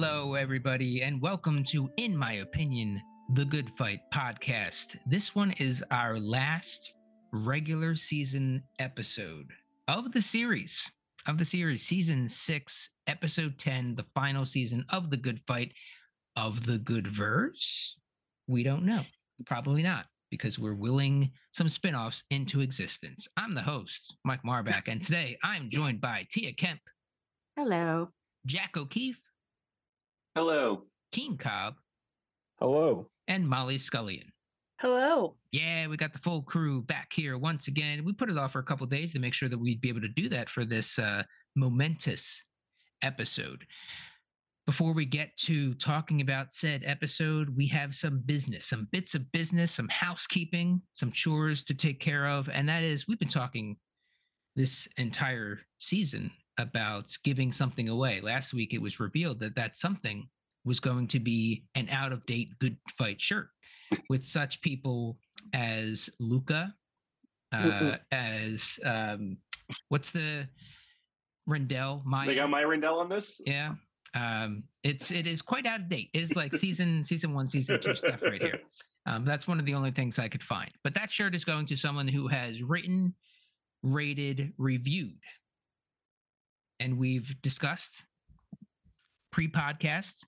[0.00, 3.02] Hello, everybody, and welcome to In My Opinion,
[3.34, 4.96] the Good Fight podcast.
[5.06, 6.94] This one is our last
[7.32, 9.50] regular season episode
[9.88, 10.88] of the series,
[11.26, 15.72] of the series, season six, episode 10, the final season of the Good Fight
[16.36, 17.96] of the Good Verse.
[18.46, 19.00] We don't know.
[19.46, 23.26] Probably not, because we're willing some spin offs into existence.
[23.36, 26.82] I'm the host, Mike Marbach, and today I'm joined by Tia Kemp,
[27.56, 28.10] Hello.
[28.46, 29.18] Jack O'Keefe,
[30.38, 30.84] Hello.
[31.10, 31.74] Keen Cobb,
[32.60, 33.10] Hello.
[33.26, 34.30] and Molly Scullion.
[34.80, 35.34] Hello.
[35.50, 38.04] Yeah, we got the full crew back here once again.
[38.04, 40.02] We put it off for a couple days to make sure that we'd be able
[40.02, 41.24] to do that for this uh,
[41.56, 42.44] momentous
[43.02, 43.66] episode.
[44.64, 49.32] Before we get to talking about said episode, we have some business, some bits of
[49.32, 52.48] business, some housekeeping, some chores to take care of.
[52.48, 53.76] And that is, we've been talking
[54.54, 58.20] this entire season about giving something away.
[58.20, 60.28] Last week, it was revealed that that something
[60.64, 63.48] was going to be an out of date good fight shirt
[64.08, 65.18] with such people
[65.54, 66.74] as Lucca,
[67.52, 69.38] uh, as um,
[69.88, 70.48] what's the
[71.48, 72.04] Rindell?
[72.04, 73.40] My They got Maia Rindell on this?
[73.46, 73.74] yeah.
[74.14, 76.10] Um, it's it is quite out of date.
[76.14, 78.60] It's like season season one, season two stuff right here.
[79.06, 80.70] Um, that's one of the only things I could find.
[80.84, 83.14] But that shirt is going to someone who has written,
[83.82, 85.18] rated, reviewed,
[86.80, 88.04] and we've discussed
[89.32, 90.24] pre-podcast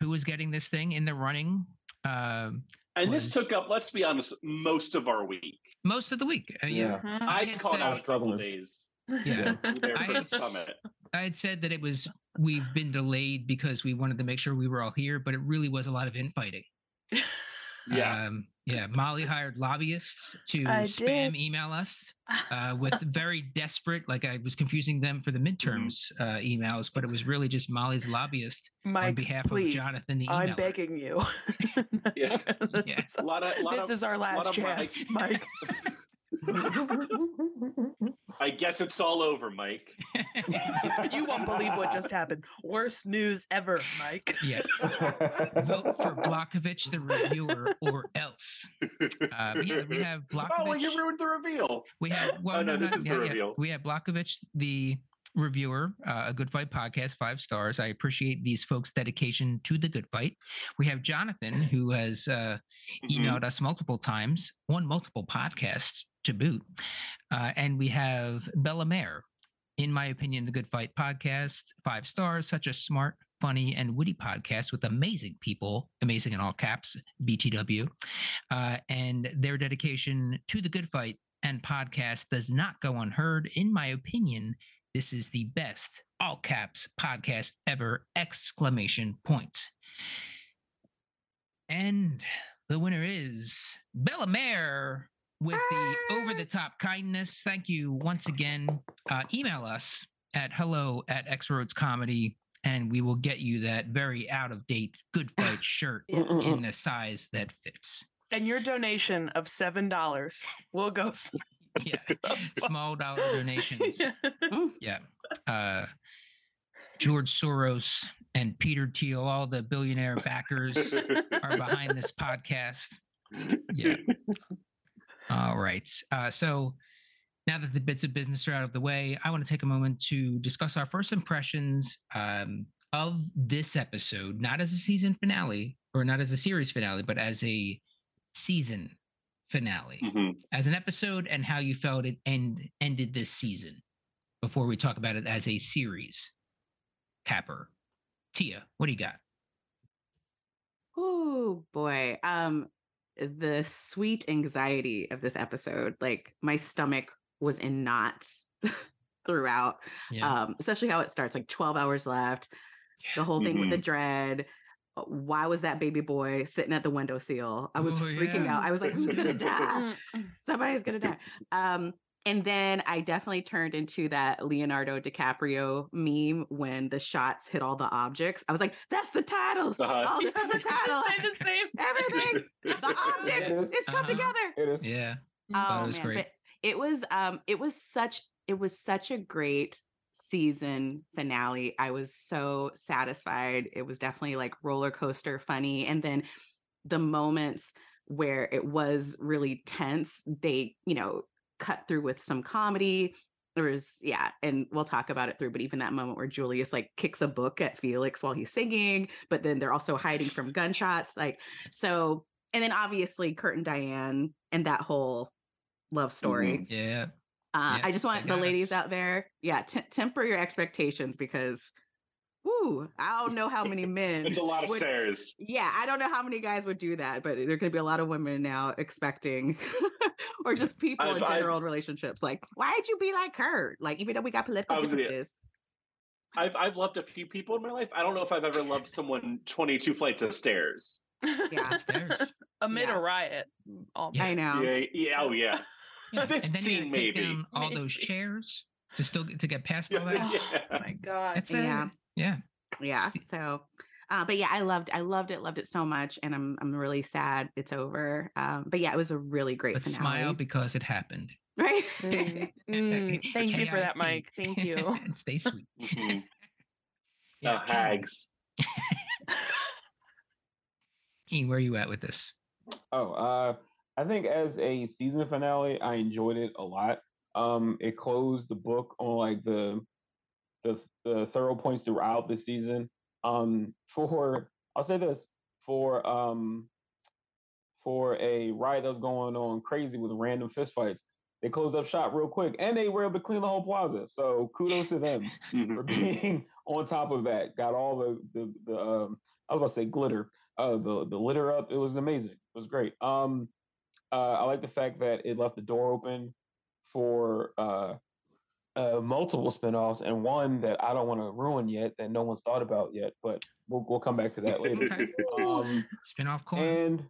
[0.00, 1.66] who was getting this thing in the running.
[2.04, 2.64] Um,
[2.96, 5.58] And this took up, let's be honest, most of our week.
[5.84, 6.56] most of the week.
[6.62, 7.00] Uh, yeah.
[7.04, 7.18] Yeah.
[7.22, 8.38] I I had caught said- out a couple Struggling.
[8.38, 8.88] days
[9.24, 9.54] Yeah.
[9.80, 10.74] there I had summit.
[11.12, 14.54] I had said that it was we've been delayed because we wanted to make sure
[14.54, 16.64] we were all here, but it really was a lot of infighting.
[17.90, 18.28] Yeah.
[18.28, 18.86] Um, yeah.
[18.88, 21.36] Molly hired lobbyists to I spam did.
[21.40, 22.12] email us
[22.50, 27.04] uh, with very desperate, like I was confusing them for the midterms uh, emails, but
[27.04, 29.74] it was really just Molly's lobbyist on behalf please.
[29.74, 31.22] of Jonathan, the I'm begging you.
[32.16, 32.36] Yeah.
[32.72, 33.04] this Yeah.
[33.06, 35.42] is, a lot of, lot this of, is our last chance, Mike.
[36.46, 36.54] Mike.
[38.40, 39.96] I guess it's all over, Mike.
[41.12, 42.44] you won't believe what just happened.
[42.62, 44.36] Worst news ever, Mike.
[44.44, 44.62] yeah.
[45.64, 48.68] Vote for Blokovich, the reviewer, or else.
[49.32, 50.48] Uh, yeah, we have Blokovich.
[50.58, 51.82] Oh, well, you ruined the reveal.
[52.00, 53.28] We have well, Oh, no, this not- is the yeah, yeah.
[53.28, 53.54] reveal.
[53.58, 54.96] We have Blokovich, the
[55.34, 57.80] reviewer, uh, a Good Fight podcast, five stars.
[57.80, 60.36] I appreciate these folks' dedication to the Good Fight.
[60.78, 62.58] We have Jonathan, who has uh,
[63.04, 63.10] Mhm.
[63.18, 66.62] emailed us multiple times on multiple podcasts to boot,
[67.32, 69.24] uh, and we have Bella Mare.
[69.76, 74.14] In my opinion, the Good Fight podcast, five stars, such a smart, funny, and witty
[74.14, 77.88] podcast with amazing people, amazing in all caps, BTW.
[78.50, 83.50] Uh, and their dedication to the Good Fight and podcast does not go unheard.
[83.56, 84.54] In my opinion,
[84.94, 88.06] this is the best all caps podcast ever!
[88.14, 89.66] Exclamation point.
[91.68, 92.20] And
[92.68, 95.10] the winner is Bella Mare
[95.44, 97.42] with the over the top kindness.
[97.42, 98.80] Thank you once again.
[99.10, 103.86] Uh, email us at hello at X Roads Comedy, and we will get you that
[103.86, 108.04] very out of date Good Fight shirt in the size that fits.
[108.30, 111.10] And your donation of seven dollars will go.
[111.10, 111.30] s-
[111.84, 111.96] Yeah,
[112.58, 114.00] small dollar donations.
[114.80, 114.98] Yeah.
[115.46, 115.86] Uh,
[116.98, 120.92] George Soros and Peter Thiel, all the billionaire backers
[121.42, 122.98] are behind this podcast.
[123.72, 123.96] Yeah.
[125.30, 125.88] All right.
[126.12, 126.74] Uh, so
[127.46, 129.62] now that the bits of business are out of the way, I want to take
[129.62, 135.14] a moment to discuss our first impressions um, of this episode, not as a season
[135.14, 137.80] finale or not as a series finale, but as a
[138.34, 138.90] season
[139.50, 140.34] finale Mhm.
[140.52, 143.76] as an episode and how you felt it end ended this season
[144.40, 146.32] before we talk about it as a series
[147.24, 147.70] capper
[148.34, 149.16] tia what do you got
[150.96, 152.18] Oh boy.
[152.22, 152.68] Um
[153.16, 158.46] the sweet anxiety of this episode, like my stomach was in knots
[159.26, 159.76] throughout.
[160.10, 162.48] yeah Um, especially how it starts, like 12 hours left,
[163.14, 164.46] the whole thing with the dread.
[164.96, 167.70] uh, Why was that baby boy sitting at the window seal?
[167.74, 168.56] I was Oh, freaking yeah.
[168.58, 168.64] out.
[168.64, 169.94] I was like, who's gonna die?
[170.14, 171.18] Mm, somebody's gonna die.
[171.52, 171.92] Um,
[172.26, 177.76] and then I definitely turned into that Leonardo DiCaprio meme when the shots hit all
[177.76, 178.44] the objects.
[178.48, 179.78] I was like, "That's the titles.
[179.80, 180.06] Uh-huh.
[180.08, 181.66] All the, the title, Say the same.
[181.78, 182.76] everything, the
[183.18, 183.50] objects.
[183.50, 183.62] is.
[183.72, 184.06] It's come Uh-huh.
[184.08, 184.82] together." It is.
[184.82, 185.14] yeah
[185.54, 186.16] Oh it was man, great.
[186.16, 186.28] but
[186.62, 189.80] it was um, it was such it was such a great
[190.14, 191.74] season finale.
[191.78, 193.68] I was so satisfied.
[193.72, 196.22] It was definitely like roller coaster funny, and then
[196.86, 197.72] the moments
[198.06, 201.22] where it was really tense, they you know
[201.64, 203.14] cut through with some comedy
[203.56, 206.72] there was yeah and we'll talk about it through but even that moment where julius
[206.74, 210.52] like kicks a book at felix while he's singing but then they're also hiding from
[210.52, 211.40] gunshots like
[211.70, 215.30] so and then obviously kurt and diane and that whole
[215.90, 217.06] love story Yeah.
[217.54, 221.16] uh, Yeah, i just want they the ladies out there yeah t- temper your expectations
[221.16, 221.72] because
[222.44, 225.34] woo i don't know how many men It's a lot of would- stairs.
[225.38, 227.70] yeah, I don't know how many guys would do that, but there are going to
[227.70, 229.56] be a lot of women now expecting,
[230.44, 232.22] or just people in I've- I've- general in relationships.
[232.22, 233.76] Like, why'd you be like her?
[233.80, 235.32] Like, even though we got political I was gonna- differences.
[236.36, 237.88] I've I've loved a few people in my life.
[237.94, 240.98] I don't know if I've ever loved someone 22 flights of stairs.
[241.22, 241.70] Yeah.
[241.78, 242.32] Stairs.
[242.60, 242.96] Amid Yeah.
[242.96, 243.46] a riot.
[243.94, 244.24] Oh, Yeah.
[244.24, 244.60] I know.
[244.60, 245.58] Yeah, yeah, oh yeah.
[246.12, 247.20] Yeah, and then you 15 gotta take maybe.
[247.26, 250.20] down all those chairs to still get, to get past all that.
[250.72, 251.36] Oh my god.
[251.36, 251.88] That's uh, Yeah.
[252.16, 252.36] Yeah.
[252.80, 253.10] Yeah.
[253.22, 253.62] So,
[254.10, 256.74] uh, but yeah, I loved, I loved it, loved it so much, and I'm, I'm
[256.74, 258.30] really sad it's over.
[258.36, 260.00] Um, but yeah, it was a really great But finale.
[260.00, 261.30] smile because it happened.
[261.56, 261.84] right?
[262.02, 264.32] Mm, mm, thank you for that, Mike.
[264.36, 264.98] Thank you.
[265.04, 265.68] and stay sweet.
[265.80, 266.24] Mhm.
[267.40, 268.28] Yeah, hags.
[271.28, 272.32] Keen, where are you at with this?
[272.90, 273.56] Oh, uh,
[273.96, 277.00] I think as a season finale, I enjoyed it a lot.
[277.34, 279.80] Um, it closed the book on like the
[280.64, 282.90] the the thorough points throughout the season.
[283.22, 285.28] Um, for I'll say this
[285.64, 286.70] for um
[287.82, 291.02] for a riot that was going on crazy with random fistfights,
[291.42, 294.08] they closed up shop real quick and they were able to clean the whole plaza.
[294.08, 295.86] So kudos to them for Mhm.
[296.22, 297.56] being on top of that.
[297.56, 301.18] Got all the the, the um, I was about to say glitter, uh, the the
[301.18, 301.70] litter up.
[301.70, 302.32] It was amazing.
[302.32, 302.94] It was great.
[303.02, 303.52] Um,
[304.12, 306.34] uh, I like the fact that it left the door open
[306.92, 307.98] for uh,
[308.76, 312.42] uh, multiple spinoffs and one that I don't want to ruin yet that no one's
[312.42, 313.12] thought about yet.
[313.22, 314.84] But we'll we'll come back to that later.
[314.92, 315.12] Okay.
[315.42, 317.02] um, Spin off and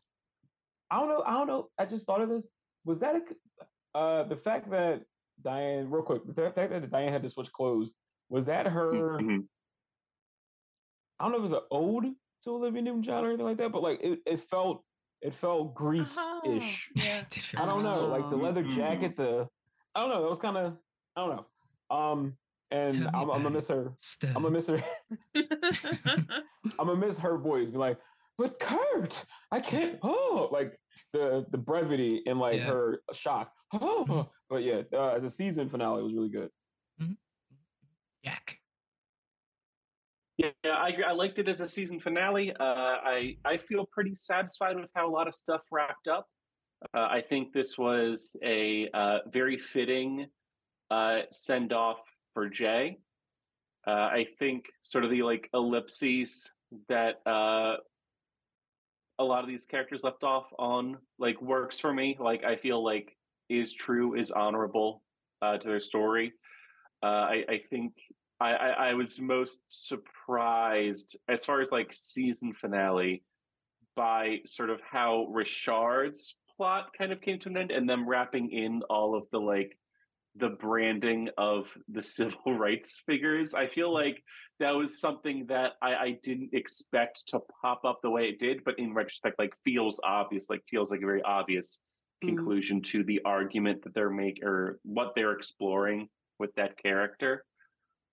[0.91, 1.23] I don't know.
[1.27, 1.69] I don't know.
[1.79, 2.47] I just thought of this.
[2.85, 3.37] Was that a c-
[3.95, 5.03] uh, the fact that
[5.43, 5.91] Diane?
[5.91, 7.91] Real quick, the fact that Diane had to switch clothes.
[8.29, 9.19] Was that her?
[9.21, 9.47] Mhm.
[11.21, 13.73] I don't know if it was an ode to Olivia Newton-John or anything like that,
[13.73, 14.83] but like it, it felt
[15.23, 16.91] it felt Oh, Grease-ish.
[16.95, 17.25] yeah.
[17.31, 18.75] Did feel I don't know, like the leather Mhm.
[18.75, 19.49] jacket, the
[19.95, 20.27] I don't know.
[20.27, 20.77] It was kind of
[21.17, 21.47] I don't know.
[21.91, 22.37] Um,
[22.71, 23.93] and I'm, I'm gonna miss her.
[24.01, 24.33] Stud.
[24.35, 24.83] I'm gonna miss her.
[25.35, 27.71] I'm gonna miss her voice.
[27.71, 27.99] Be like,
[28.39, 29.99] but Kurt, I can't.
[30.03, 30.77] Oh, like
[31.13, 32.67] the the brevity and like Yeah.
[32.67, 33.53] her shock.
[33.73, 36.51] Oh, but yeah, uh, as a season finale, it was really good.
[38.25, 38.59] Jack.
[40.39, 41.05] Yeah, I agree.
[41.05, 42.53] I liked it as a season finale.
[42.59, 46.27] Uh, I I feel pretty satisfied with how a lot of stuff wrapped up.
[46.95, 50.27] Uh, I think this was a uh, very fitting
[50.95, 51.99] uh, send off
[52.35, 52.99] for Jay.
[53.87, 56.51] Uh, I think sort of the like ellipses
[56.89, 57.77] that uh,
[59.19, 62.17] a lot of these characters left off on like works for me.
[62.19, 63.17] Like I feel like
[63.49, 65.03] is true, is honorable
[65.43, 66.33] uh, to their story.
[67.03, 67.93] Uh, I, I think
[68.41, 73.23] I, I, I was most surprised as far as like season finale
[73.97, 78.51] by sort of how Richard's plot kind of came to an end and them wrapping
[78.51, 79.77] in all of the like
[80.37, 83.55] the branding of the civil rights figures.
[83.55, 84.23] I feel like
[84.61, 88.65] that was something that I, I didn't expect to pop up the way it did,
[88.65, 91.81] but in retrospect, like feels obvious, like feels like a very obvious
[92.25, 92.37] Mm.
[92.37, 97.45] conclusion to the argument that they're making or what they're exploring with that character.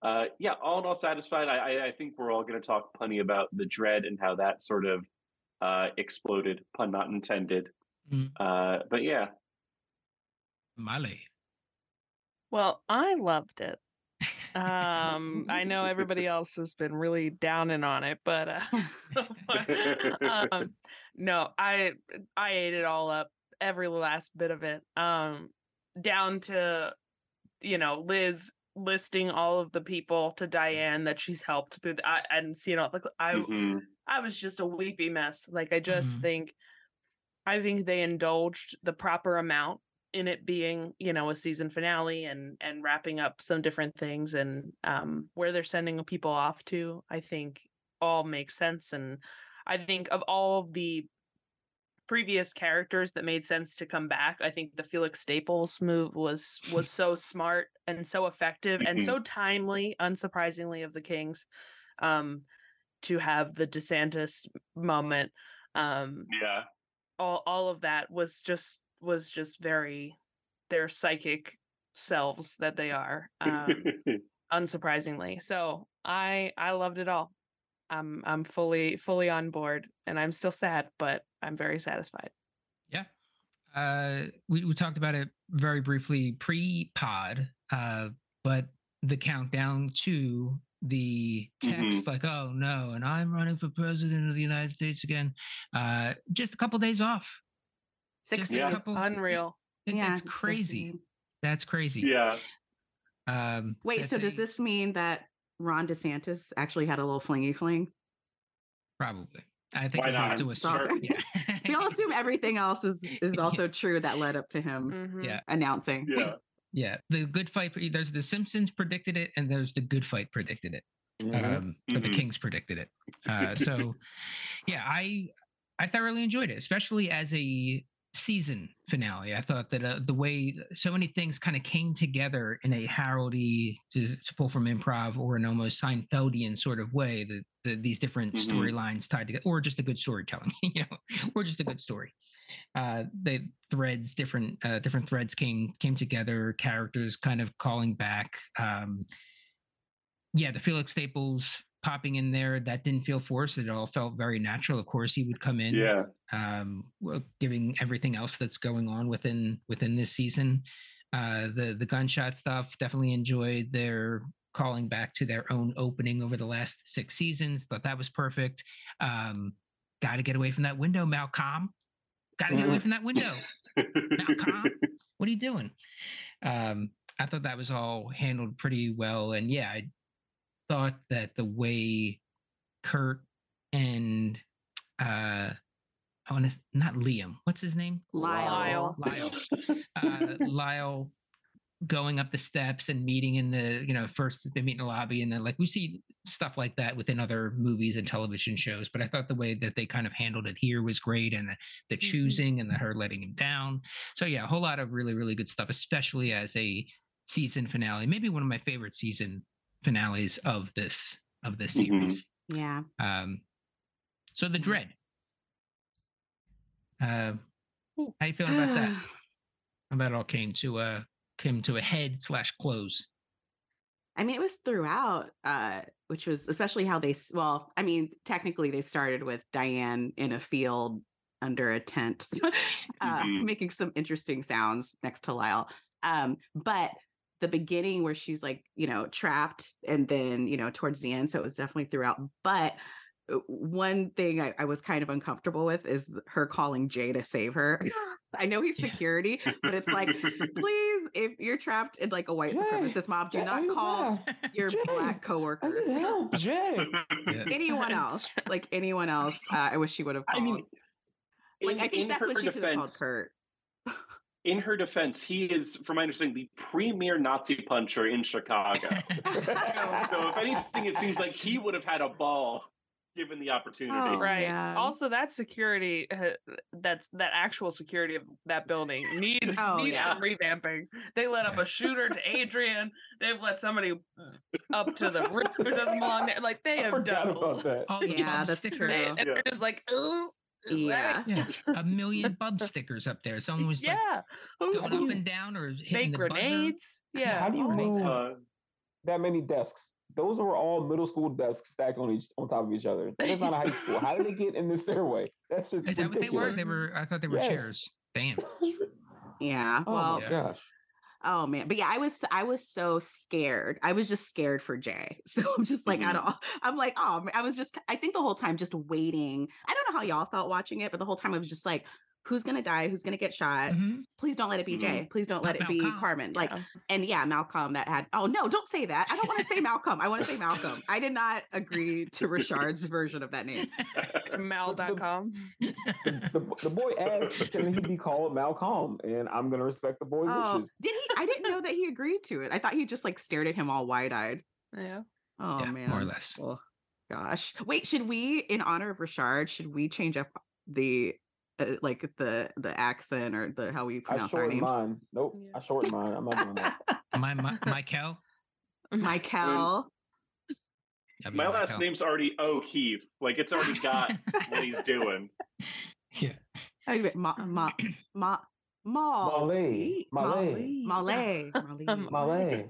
[0.01, 1.47] Uh, yeah, all in all, satisfied.
[1.47, 4.63] I, I, think we're all going to talk plenty about the dread and how that
[4.63, 5.05] sort of
[5.61, 7.69] uh, exploded, pun not intended.
[8.11, 8.31] Mm.
[8.39, 9.27] Uh, but yeah,
[10.75, 11.17] Male.
[12.51, 13.79] Well, I loved it.
[14.53, 18.61] Um, I know everybody else has been really down downing on it, but uh,
[19.13, 19.25] so
[20.51, 20.75] um,
[21.15, 21.93] no, I
[22.35, 23.29] I ate it all up,
[23.61, 24.83] every last bit of it.
[24.97, 25.49] Um,
[25.99, 26.93] down to
[27.61, 31.95] you know Liz listing all of the people to Diane that she's helped through.
[31.95, 33.81] The, I, and you know, like I Mhm.
[34.07, 35.47] I was just a weepy mess.
[35.49, 36.21] Like I just Mhm.
[36.21, 36.53] think
[37.45, 39.81] I think they indulged the proper amount
[40.13, 44.33] in it being, you know, a season finale and and wrapping up some different things
[44.33, 47.61] and um where they're sending people off to, I think
[48.01, 49.19] all makes sense and
[49.67, 51.07] I think of all of the
[52.07, 56.59] previous characters that made sense to come back, I think the Felix Staples move was
[56.65, 59.05] was so smart and so effective and Mhm.
[59.05, 61.45] so timely, unsurprisingly of the Kings.
[61.99, 62.45] Um
[63.03, 65.31] to have the DeSantis moment.
[65.75, 66.63] Um, yeah,
[67.19, 70.15] all all of that was just was just very
[70.69, 71.51] their psychic
[71.93, 73.67] selves that they are, um,
[74.53, 75.41] unsurprisingly.
[75.41, 77.31] So I I loved it all.
[77.89, 82.29] I'm I'm fully fully on board, and I'm still sad, but I'm very satisfied.
[82.89, 83.03] Yeah.
[83.75, 87.47] Uh, we, we talked about it very briefly pre pod.
[87.71, 88.09] Uh,
[88.43, 88.65] but
[89.03, 94.41] the countdown to the text like oh no and i'm running for president of the
[94.41, 95.31] united states again
[95.75, 97.39] uh just a couple days off
[98.23, 98.73] Six Just a days.
[98.73, 99.57] couple- Unreal.
[99.85, 100.99] It- Yeah, it's so crazy soon.
[101.41, 102.37] that's crazy Yeah.
[103.27, 105.25] um Wait, that so does this mean that
[105.59, 107.91] Ron DeSantis actually had a little flingy fling?
[108.99, 109.41] probably
[109.73, 110.77] i think Why it's not?
[110.77, 111.59] to a yeah.
[111.67, 113.41] We all assume everything else is is Yeah.
[113.41, 115.25] also true that led up to him Mhm.
[115.25, 115.39] Yeah.
[115.47, 116.05] announcing.
[116.07, 116.35] Yeah.
[116.73, 120.73] yeah the good fight there's the simpsons predicted it and there's the good fight predicted
[120.75, 120.83] it
[121.23, 121.57] Mhm.
[121.57, 122.09] um, or the.
[122.09, 122.89] Kings predicted it.
[123.29, 123.93] Uh, so,
[124.67, 125.29] yeah, I
[125.77, 129.33] I thoroughly enjoyed it, especially as a season finale.
[129.35, 132.85] I thought that uh, the way so many things kind of came together in a
[132.85, 137.75] Haroldy to, to pull from improv or an almost Seinfeldian sort of way that the,
[137.75, 138.47] these different Mhm.
[138.47, 140.97] storylines tied together, or just a good storytelling, you know,
[141.35, 142.13] or just a good story.
[142.75, 146.53] Uh, the threads, different uh, different threads came came together.
[146.53, 148.35] Characters kind of calling back.
[148.59, 149.05] Um,
[150.33, 153.57] yeah, the Felix Staples popping in there that didn't feel forced.
[153.57, 154.77] It all felt very natural.
[154.79, 156.03] Of course, he would come in, Yeah.
[156.31, 160.63] um, well, giving everything else that's going on within within this season.
[161.13, 164.21] Uh, the the gunshot stuff definitely enjoyed their
[164.53, 167.65] calling back to their own opening over the last six seasons.
[167.65, 168.63] Thought that was perfect.
[168.99, 169.53] Um,
[170.01, 171.73] Got to get away from that window, Malcolm.
[172.37, 172.81] Got to get away Mhm.
[172.81, 173.35] from that window.
[173.77, 174.63] Malcolm,
[175.17, 175.69] what are you doing?
[176.41, 179.89] Um, I thought that was all handled pretty well, and yeah, I
[180.71, 182.19] thought that the way
[182.81, 183.19] Kurt
[183.73, 184.39] and
[185.01, 188.01] uh, I want to not Liam, what's his name?
[188.13, 188.95] Lyle.
[188.97, 189.31] Lyle.
[189.67, 191.11] Lyle, uh, Lyle
[191.87, 194.83] going up the steps and meeting in the you know first they meet in the
[194.85, 198.87] lobby and then like we see stuff like that within other movies and television shows
[198.87, 201.49] but i thought the way that they kind of handled it here was great and
[201.49, 201.55] the,
[201.89, 202.01] the Mhm.
[202.01, 203.81] choosing and the her letting him down
[204.13, 206.85] so yeah a whole lot of really really good stuff especially as a
[207.27, 209.41] season finale maybe one of my favorite season
[209.83, 211.77] finales of this of this Mhm.
[211.77, 212.83] series Yeah.
[212.99, 213.41] um
[214.33, 214.95] so the dread
[217.01, 217.33] uh
[218.19, 218.93] how you feeling about that
[219.91, 221.05] how that all came to a
[221.37, 223.07] came to a head slash close
[224.17, 228.69] I mean, it was throughout, uh, which was especially how they, well, I mean, technically
[228.69, 231.01] they started with Diane in a field
[231.41, 232.27] under a tent,
[233.01, 233.43] uh, Mhm.
[233.43, 235.69] making some interesting sounds next to Lyle.
[236.03, 236.91] Um, but
[237.41, 241.29] the beginning where she's like, you know, trapped and then, you know, towards the end.
[241.31, 242.21] So it was definitely throughout.
[242.43, 242.75] But
[243.31, 247.23] uh, one thing I, I was kind of uncomfortable with is her calling Jay to
[247.23, 247.81] save her.
[248.37, 248.89] I know he's Yeah.
[248.89, 250.07] security, but it's like,
[250.55, 254.23] please, if you're trapped in like a white Jay, supremacist mob, do Jay, not call
[254.25, 255.83] yeah, your Jay, black I coworker.
[255.85, 256.77] need help, Jay.
[257.27, 257.43] Yeah.
[257.51, 260.43] Anyone else, like anyone else, uh, I wish she would have I called.
[260.45, 260.65] mean,
[261.61, 263.31] like in, I think that's her what she should have called Kurt.
[264.43, 268.87] In her defense, he is, from my understanding, the premier Nazi puncher in Chicago.
[269.25, 272.63] so if anything, it seems like he would have had a ball
[273.15, 273.97] given the opportunity.
[274.15, 274.43] Oh, Right.
[274.43, 274.73] yeah.
[274.77, 276.29] Also, that security, uh,
[276.71, 280.13] that's that actual security of that building needs, Oh, needs yeah.
[280.13, 280.87] some revamping.
[281.15, 282.89] They let up a shooter to Adrian.
[283.19, 283.99] They've let somebody
[284.73, 286.37] up to the roof who doesn't belong there.
[286.41, 287.29] Like they I have done.
[287.31, 287.85] about that.
[287.89, 288.87] all Yeah, that's true.
[288.87, 289.23] They, and Yeah.
[289.25, 290.29] they're just like, oh,
[290.69, 291.23] Yeah.
[291.27, 294.21] yeah a million bump stickers up there someone was like yeah.
[294.59, 296.29] Who- going up and down or hitting make the buzzer.
[296.29, 297.01] grenades.
[297.13, 297.39] Yeah.
[297.39, 298.29] How do you all move Uh,
[299.05, 299.91] that many desks?
[300.15, 303.11] Those were all middle school desks stacked on each on top of each other.
[303.17, 303.99] That is not a high school.
[303.99, 305.27] How did they get in the stairway?
[305.49, 306.55] That's just is that what they were ridiculous.
[306.57, 307.47] they were i thought they were Yes.
[307.47, 308.37] chairs damn
[309.39, 309.83] Yeah.
[309.87, 310.59] Oh Well, my gosh.
[311.23, 311.67] Oh man.
[311.67, 313.79] But yeah, I was I was so scared.
[313.83, 315.17] I was just scared for Jay.
[315.27, 316.13] So I'm just like, I Mhm.
[316.13, 317.25] don't I'm like, oh.
[317.33, 319.47] I was just I think the whole time just waiting.
[319.67, 321.65] I don't know how y'all felt watching it, but the whole time I was just
[321.65, 321.85] like,
[322.25, 322.87] who's gonna die?
[322.87, 323.71] Who's gonna get shot?
[323.71, 324.03] Mhm.
[324.19, 324.81] Please don't let it be Mhm.
[324.81, 325.07] Jay.
[325.11, 325.99] Please don't let Not it be Malcolm.
[325.99, 326.33] Carmen.
[326.33, 326.63] Like Yeah.
[326.89, 329.07] and yeah, Malcolm that had oh no, don't say that.
[329.09, 329.99] I don't want to say Malcolm.
[330.01, 330.81] I want to say Malcolm.
[330.87, 333.67] I did not agree to Richard's version of that name.
[334.31, 335.33] to mal.com.
[335.59, 340.29] The, the boy asked, "Can he be called Malcolm?" And I'm gonna respect the boy's
[340.31, 340.69] Oh, wishes.
[340.81, 341.07] did he?
[341.17, 342.51] I didn't know that he agreed to it.
[342.51, 344.43] I thought he just like stared at him all wide eyed.
[344.77, 345.01] Yeah.
[345.39, 346.37] Oh Yeah, man, more or less.
[346.41, 346.59] Oh
[347.09, 347.53] gosh.
[347.65, 350.27] Wait, should we, in honor of Richard, should we change up
[350.67, 351.15] the
[351.59, 354.71] uh, like the the accent or the how we I pronounce our shortened names?
[354.71, 354.97] mine.
[355.13, 355.51] Nope, Yeah.
[355.55, 356.13] I shortened mine.
[356.13, 356.79] I'm not doing that.
[357.19, 358.17] my, my michael
[358.91, 359.87] Michael.
[361.23, 361.79] That'd my last Michael.
[361.81, 363.05] name's already O'Keefe.
[363.21, 364.11] Like it's already got
[364.49, 365.29] what he's doing.
[366.13, 366.33] yeah
[366.87, 367.69] Oh, Ma Ma
[368.15, 368.37] Ma
[368.83, 371.51] Ma Malay, Malay, Malay.
[371.53, 372.65] Malay.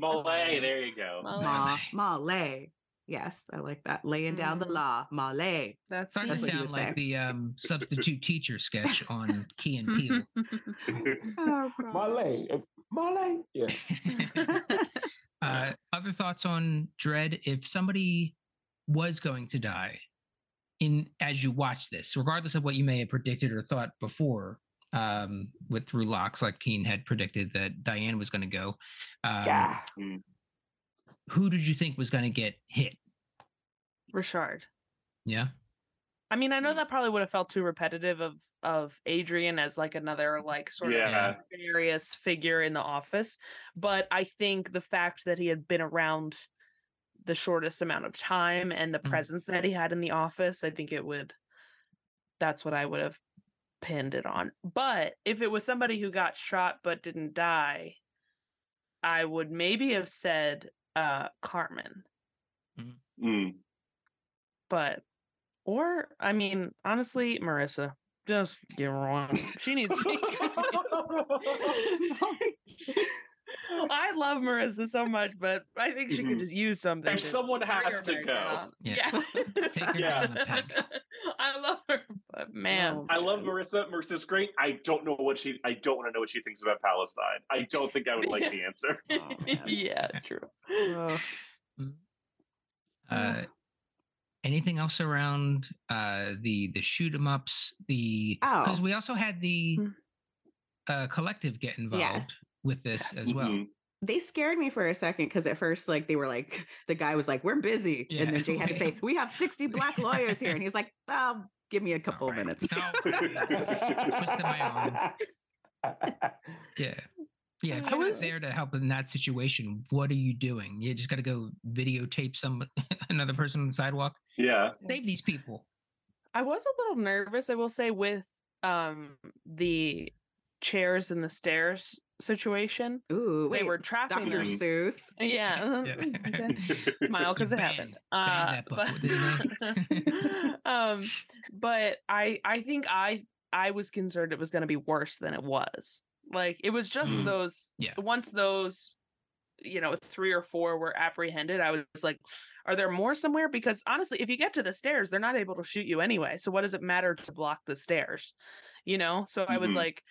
[0.00, 1.20] Malay, there you go.
[1.22, 2.70] Ma Malay.
[3.06, 4.04] Yes, I like that.
[4.04, 4.72] Laying down the Mhm.
[4.74, 5.06] law.
[5.10, 5.76] Malay.
[5.90, 6.86] That's starting to sound would say.
[6.86, 10.22] like the um, substitute teacher sketch on key and peele
[11.38, 12.58] Oh, Malay, uh,
[12.90, 13.38] Malay.
[13.52, 13.66] Yeah.
[15.42, 17.38] Uh, other thoughts on Dread?
[17.44, 18.34] If somebody
[18.86, 20.00] was going to die
[20.80, 24.58] in as you watch this, regardless of what you may have predicted or thought before,
[24.94, 28.68] um, with through locks, like Keen had predicted that Diane was going to go.
[29.22, 29.80] Um, yeah.
[31.30, 32.96] Who did you think was going to get hit?
[34.12, 34.64] Richard.
[35.24, 35.48] Yeah.
[36.30, 36.76] I mean, I know Mm.
[36.76, 40.92] that probably would have felt too repetitive of of Adrian as like another like sort
[40.92, 41.30] Yeah.
[41.30, 43.38] of nefarious figure in the office,
[43.76, 46.38] but I think the fact that he had been around
[47.24, 49.10] the shortest amount of time and the Mm.
[49.10, 51.34] presence that he had in the office, I think it would
[52.40, 53.18] that's what I would have
[53.80, 54.52] pinned it on.
[54.64, 57.96] But if it was somebody who got shot but didn't die,
[59.02, 62.04] I would maybe have said uh Carmen.
[63.22, 63.54] Mm.
[64.68, 65.02] but
[65.64, 67.92] or I mean, honestly, Marissa,
[68.26, 69.38] just give her one.
[69.60, 69.94] She needs.
[73.90, 76.40] I love Marissa so much, but I think she could Mhm.
[76.40, 77.12] just use something.
[77.12, 78.24] If to someone has to go.
[78.24, 78.72] down.
[78.80, 79.10] Yeah.
[79.72, 80.26] Take her Yeah.
[80.26, 80.72] down the peg.
[81.38, 83.90] I love her, but man, Oh, I love Marissa.
[83.90, 84.50] Marissa's great.
[84.58, 85.58] I don't know what she.
[85.64, 87.40] I don't want to know what she thinks about Palestine.
[87.50, 89.02] I don't think I would like the answer.
[89.10, 90.40] Oh, yeah, true.
[90.70, 91.20] Ugh.
[93.10, 93.42] Uh,
[94.42, 97.74] anything else around uh, the the shoot 'em ups?
[97.88, 98.82] The because Oh.
[98.82, 99.94] we also had the Mm.
[100.88, 102.44] uh, collective get involved Yes.
[102.64, 103.26] With this Yes.
[103.26, 103.48] as well.
[103.48, 103.66] Mhm.
[104.02, 107.14] They scared me for a second because at first, like, they were like, the guy
[107.14, 108.06] was like, we're busy.
[108.10, 108.22] Yeah.
[108.24, 110.50] And then Jay had to say, we have 60 black lawyers here.
[110.52, 112.36] And he's like, oh, give me a couple right.
[112.38, 112.74] minutes.
[112.74, 112.82] No.
[113.02, 114.98] Twisted my arm.
[116.76, 116.94] Yeah.
[117.62, 120.34] Yeah, if I you're not was- there to help in that situation, what are you
[120.34, 120.80] doing?
[120.82, 122.62] You just got to go videotape some
[123.08, 124.16] another person on the sidewalk.
[124.36, 124.70] Yeah.
[124.86, 125.64] Save these people.
[126.34, 128.24] I was a little nervous, I will say, with
[128.62, 129.16] um
[129.46, 130.12] the
[130.60, 133.02] chairs and the stairs situation.
[133.12, 134.44] Ooh, They wait, were trapping Dr.
[134.44, 134.46] them.
[134.58, 135.12] Seuss.
[135.20, 135.84] Yeah.
[135.84, 136.48] Yeah.
[137.06, 137.96] Smile because it happened.
[138.10, 138.88] banned- banned Uh, that book.
[138.88, 141.04] What did it but, um,
[141.52, 145.34] but I I think I I was concerned it was going to be worse than
[145.34, 146.00] it was.
[146.32, 147.24] Like it was just Mm.
[147.24, 147.72] those.
[147.78, 147.94] Yeah.
[147.98, 148.94] Once those,
[149.60, 152.18] you know, three or four were apprehended, I was like,
[152.66, 153.48] are there more somewhere?
[153.48, 156.38] Because honestly, if you get to the stairs, they're not able to shoot you anyway.
[156.38, 158.32] So what does it matter to block the stairs?
[158.84, 159.26] You know.
[159.28, 160.02] So I was like,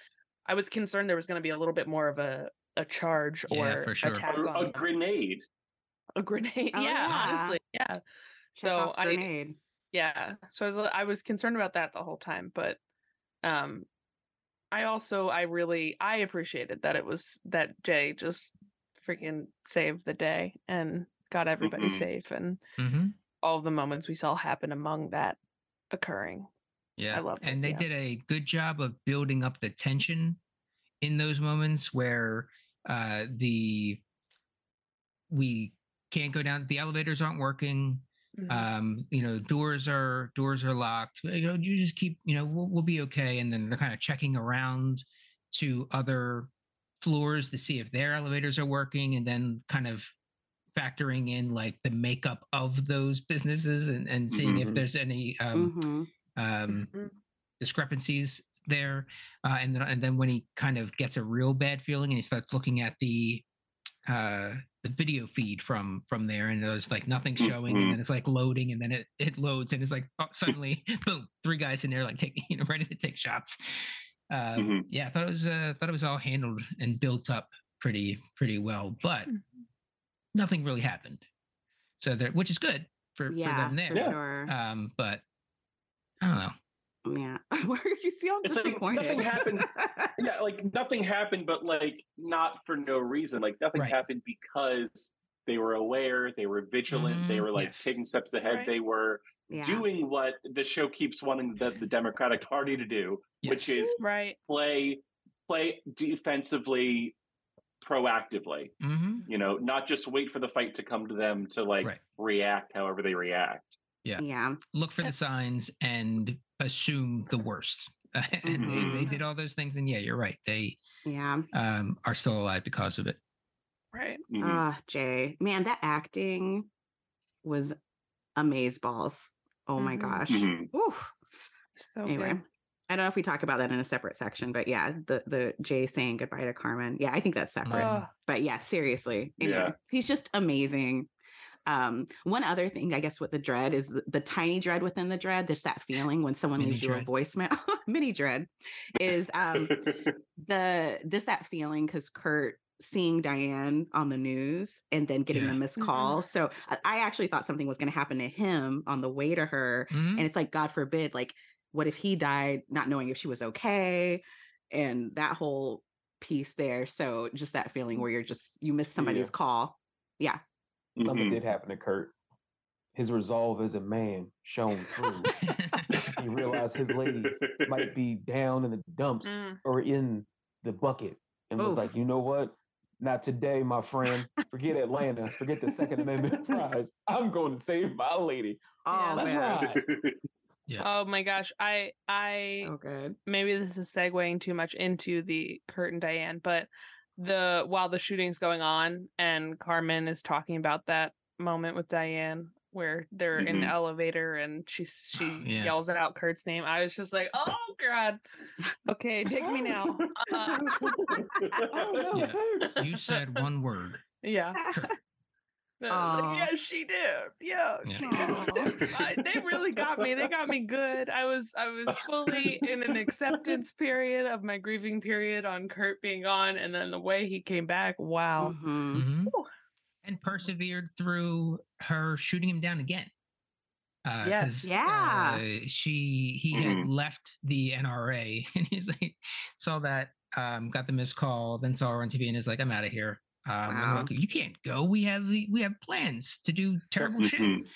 [0.45, 2.85] I was concerned there was going to be a little bit more of a a
[2.85, 4.09] charge Yeah, or for sure.
[4.09, 4.73] attack A, on a them.
[4.73, 5.43] grenade.
[6.15, 6.71] A grenade.
[6.75, 7.17] Oh, yeah, yeah.
[7.25, 7.99] honestly, yeah.
[8.53, 9.55] So I grenade.
[9.91, 12.79] yeah, so I was I was concerned about that the whole time, but
[13.43, 13.85] um
[14.71, 18.53] I also I really I appreciated that it was that Jay just
[19.07, 21.89] freaking saved the day and got everybody Mhm.
[21.89, 25.37] safe and hmm all the moments we saw happen among that
[25.91, 26.47] occurring.
[26.97, 27.21] Yeah.
[27.21, 27.79] loved it, And they yeah.
[27.79, 30.39] did a good job of building up the tension
[31.01, 32.49] in those moments where
[32.89, 34.01] uh the
[35.29, 35.73] we
[36.11, 38.01] can't go down the elevators aren't working
[38.37, 38.49] Mhm.
[38.49, 42.45] um you know doors are doors are locked you know you just keep you know
[42.45, 45.03] we'll, we'll be okay and then they're kind of checking around
[45.51, 46.47] to other
[47.01, 50.03] floors to see if their elevators are working and then kind of
[50.77, 54.75] factoring in like the makeup of those businesses and, and seeing if Mhm.
[54.75, 56.07] there's any um, Mhm.
[56.37, 57.09] Um Mhm.
[57.59, 59.07] discrepancies there
[59.45, 62.17] uh, and then and then when he kind of gets a real bad feeling and
[62.17, 63.43] he starts looking at the
[64.07, 67.91] uh the video feed from from there and there's like nothing showing and Mhm.
[67.91, 71.27] then it's like loading and then it it loads and it's like oh, suddenly boom
[71.43, 73.57] three guys in there like taking you know ready to take shots
[74.31, 74.85] uh Mhm.
[74.89, 77.47] yeah i thought it was uh thought it was all handled and built up
[77.79, 79.41] pretty pretty well but Mhm.
[80.35, 81.19] nothing really happened
[81.99, 84.49] so there which is good for, for them there for sure.
[84.51, 85.21] um but
[86.23, 86.51] i don't know
[87.05, 87.37] yeah.
[87.65, 89.61] Where are you see I'm It's like nothing happened.
[90.19, 93.41] yeah, like nothing happened, but like not for no reason.
[93.41, 93.91] Like nothing Right.
[93.91, 95.11] happened because
[95.45, 97.83] they were aware, they were vigilant, they Mhm, were like yes.
[97.83, 98.55] taking steps ahead.
[98.59, 98.65] Right.
[98.65, 99.65] They were yeah.
[99.65, 104.37] doing what the show keeps wanting the, the Democratic Party to do, which is Right.
[104.47, 105.01] play
[105.49, 107.15] play defensively,
[107.85, 108.71] proactively.
[108.81, 111.85] hmm You know, not just wait for the fight to come to them to like
[111.85, 111.99] Right.
[112.17, 113.72] react however they react.
[114.03, 114.19] Yeah.
[114.21, 114.55] yeah.
[114.73, 117.89] look for the signs and assume the worst.
[118.13, 119.09] and they, they Mhm.
[119.09, 120.37] did all those things, and yeah, you're right.
[120.45, 121.41] They Yeah.
[121.53, 123.17] um, are still alive because of it.
[123.93, 124.17] Right.
[124.31, 124.43] Mhm.
[124.43, 125.35] Ah, Jay.
[125.39, 126.65] Man, that acting
[127.43, 127.73] was
[128.35, 129.31] amaze balls.
[129.67, 130.01] Oh my Mhm.
[130.01, 130.29] gosh.
[130.29, 130.73] Mhm.
[130.75, 131.11] Oof.
[131.95, 132.33] So anyway.
[132.33, 132.41] good.
[132.89, 135.23] I don't know if we talk about that in a separate section, but yeah, the
[135.25, 136.97] the Jay saying goodbye to Carmen.
[136.99, 137.83] Yeah, I think that's separate.
[137.83, 138.07] Ugh.
[138.27, 139.33] but yeah, seriously.
[139.39, 139.71] Anyway, Yeah.
[139.89, 141.07] he's just amazing.
[141.65, 145.09] Um, one other thing, I guess, with the dread is the, the tiny dread within
[145.09, 145.47] the dread.
[145.47, 148.47] There's that feeling when someone Mini leaves you a voicemail, mini dread,
[148.99, 149.67] is um
[150.47, 155.49] the this that feeling because Kurt seeing Diane on the news and then getting Yeah.
[155.49, 155.85] the missed Mhm.
[155.85, 156.21] call.
[156.21, 159.45] So I, actually thought something was going to happen to him on the way to
[159.45, 159.87] her.
[159.89, 160.17] Mhm.
[160.17, 161.33] And it's like, God forbid, like,
[161.71, 164.21] what if he died not knowing if she was okay?
[164.69, 165.81] And that whole
[166.19, 166.85] piece there.
[166.85, 169.79] So just that feeling where you're just, you miss somebody's call.
[170.19, 170.39] Yeah.
[171.01, 171.31] Something Mhm.
[171.31, 172.11] did happen to Kurt.
[172.93, 175.23] His resolve as a man shone through.
[176.21, 177.23] he realized his lady
[177.67, 179.57] might be down in the dumps Mm.
[179.65, 180.25] or in
[180.63, 181.17] the bucket
[181.49, 182.55] and was like, you know what?
[182.99, 184.27] Not today, my friend.
[184.51, 185.27] Forget Atlanta.
[185.27, 186.91] Forget the Second Amendment prize.
[187.07, 188.59] I'm going to save my lady.
[188.85, 189.73] Oh, Let's man.
[189.99, 190.13] ride.
[190.85, 193.15] Oh my gosh, I I Oh, good.
[193.25, 196.67] maybe this is segueing too much into the Kurt and Diane, but
[197.17, 202.49] the while the shooting's going on and Carmen is talking about that moment with Diane
[202.71, 203.71] where they're in the Mhm.
[203.71, 205.63] elevator and she she yeah.
[205.65, 206.63] yells out Kurt's name.
[206.63, 208.17] I was just like, "Oh god.
[208.89, 209.97] Okay, take me now."
[210.33, 212.13] Uh, oh, no,
[212.75, 212.81] Yeah.
[212.81, 213.99] you said one word.
[214.23, 214.53] yeah.
[214.73, 214.89] Kurt.
[215.83, 216.37] And I was like, Aw.
[216.37, 217.17] yeah, she did.
[217.41, 217.77] Yeah.
[217.85, 217.97] Yeah.
[218.45, 218.89] she did.
[218.97, 220.13] I- they really got me.
[220.13, 221.09] They got me good.
[221.09, 226.01] I was I was fully in an acceptance period of my grieving period on Kurt
[226.01, 228.53] being gone, and then the way he came back, wow.
[228.63, 229.25] Mhm.
[229.25, 229.43] Mhm.
[230.05, 233.09] And persevered through her shooting him down again.
[234.05, 234.61] Uh, Yes.
[234.63, 235.37] 'cause, Yeah.
[235.39, 236.89] uh, she he had Mhm.
[236.89, 239.15] left the NRA and he's like
[239.55, 242.59] saw that um got the missed call then saw her on TV and is like
[242.59, 243.95] I'm out of here um and I'm Wow.
[243.95, 247.67] like, you can't go we have the we have plans to do terrible shit Mhm.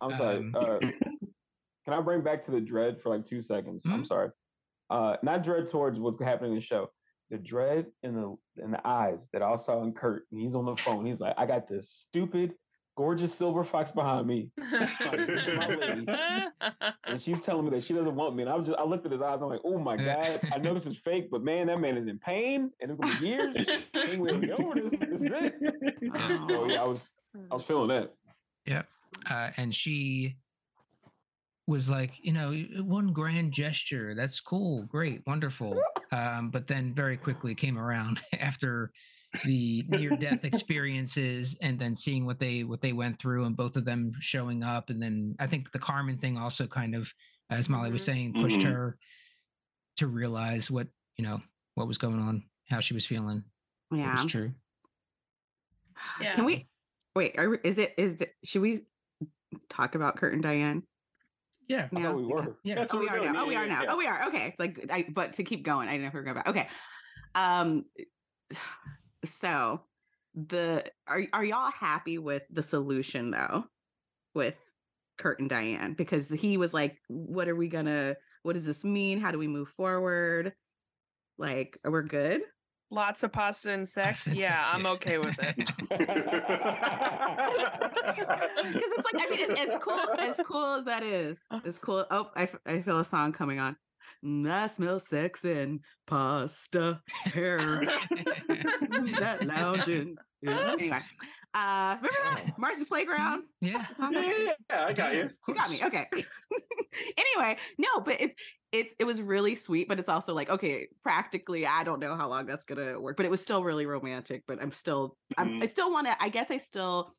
[0.00, 0.38] I'm sorry.
[0.38, 0.80] Um, Uh,
[1.84, 3.84] can I bring back to the dread for like two seconds?
[3.90, 4.06] I'm Mhm.
[4.06, 4.30] sorry.
[4.90, 6.92] Uh, not dread towards what's happening in the show.
[7.30, 10.26] The dread in the in the eyes that I saw in Kurt.
[10.32, 11.06] And he's on the phone.
[11.06, 12.54] He's like, I got this stupid,
[12.96, 14.50] gorgeous silver fox behind me,
[17.06, 18.42] and she's telling me that she doesn't want me.
[18.42, 19.38] And I was just, I looked at his eyes.
[19.42, 22.06] I'm like, oh my god, I know this is fake, but man, that man is
[22.06, 23.56] in pain, and it's gonna be years.
[23.94, 25.00] Ain't we gonna over this?
[25.00, 25.54] This is it.
[26.48, 27.08] So yeah, I was
[27.50, 28.12] I was feeling that.
[28.66, 28.82] Yeah.
[29.30, 30.36] Uh, and she
[31.66, 32.52] was like, you know,
[32.82, 34.14] one grand gesture.
[34.14, 35.80] That's cool, great, wonderful.
[36.14, 38.92] Um, but then very quickly came around after
[39.44, 43.84] the near-death experiences, and then seeing what they what they went through, and both of
[43.84, 47.12] them showing up, and then I think the Carmen thing also kind of,
[47.50, 48.06] as Molly was Mhm.
[48.06, 48.72] saying, pushed Mhm.
[48.72, 48.98] her
[49.96, 51.40] to realize what you know
[51.74, 53.44] what was going on, how she was feeling.
[53.90, 54.22] It Yeah.
[54.22, 54.52] was true.
[56.20, 56.34] Yeah.
[56.34, 56.68] Can we
[57.14, 57.38] wait?
[57.38, 58.80] Are, is it is it, should we
[59.68, 60.82] talk about Kurt and Diane?
[61.68, 61.88] Yeah.
[61.94, 62.16] I now?
[62.16, 62.56] we were.
[62.64, 62.74] Yeah.
[62.74, 63.32] That's Oh, what we we're are doing.
[63.32, 63.40] now.
[63.40, 63.82] Oh, Yeah, we yeah, are now.
[63.84, 63.92] yeah.
[63.92, 64.24] Oh, we are.
[64.28, 64.46] Okay.
[64.46, 66.48] It's like, I, but to keep going, I didn't know if we were going back.
[66.48, 66.68] Okay.
[67.34, 67.84] Um,
[69.24, 69.80] so
[70.34, 73.64] the are are y'all happy with the solution though,
[74.34, 74.54] with
[75.18, 75.94] Kurt and Diane?
[75.94, 78.16] Because he was like, "What are we gonna?
[78.42, 79.20] What does this mean?
[79.20, 80.52] How do we move forward?
[81.38, 82.42] Like, we're we good?"
[82.90, 84.26] Lots of pasta and sex.
[84.26, 84.90] and yeah, sex, I'm yeah.
[84.90, 85.56] okay with it.
[88.62, 92.06] Because it's like, I mean, as, as cool as cool as that is, as cool.
[92.10, 93.76] Oh, I, f- I feel a song coming on.
[94.24, 97.80] Mm, I smell sex and pasta hair.
[99.18, 100.16] that lounging.
[100.40, 100.74] Yeah.
[100.78, 101.02] Anyway,
[101.54, 103.44] uh, remember that Marcy Playground?
[103.60, 103.86] Yeah.
[103.98, 105.30] Yeah, yeah, yeah, I got you.
[105.48, 105.82] You got me.
[105.82, 106.06] Okay.
[107.16, 108.34] anyway, no, but it's
[108.70, 112.28] it's it was really sweet, but it's also like okay, practically, I don't know how
[112.28, 114.44] long that's gonna work, but it was still really romantic.
[114.46, 115.68] But I'm still, I'm, I Mhm.
[115.68, 116.22] still want to.
[116.22, 117.12] I guess I still,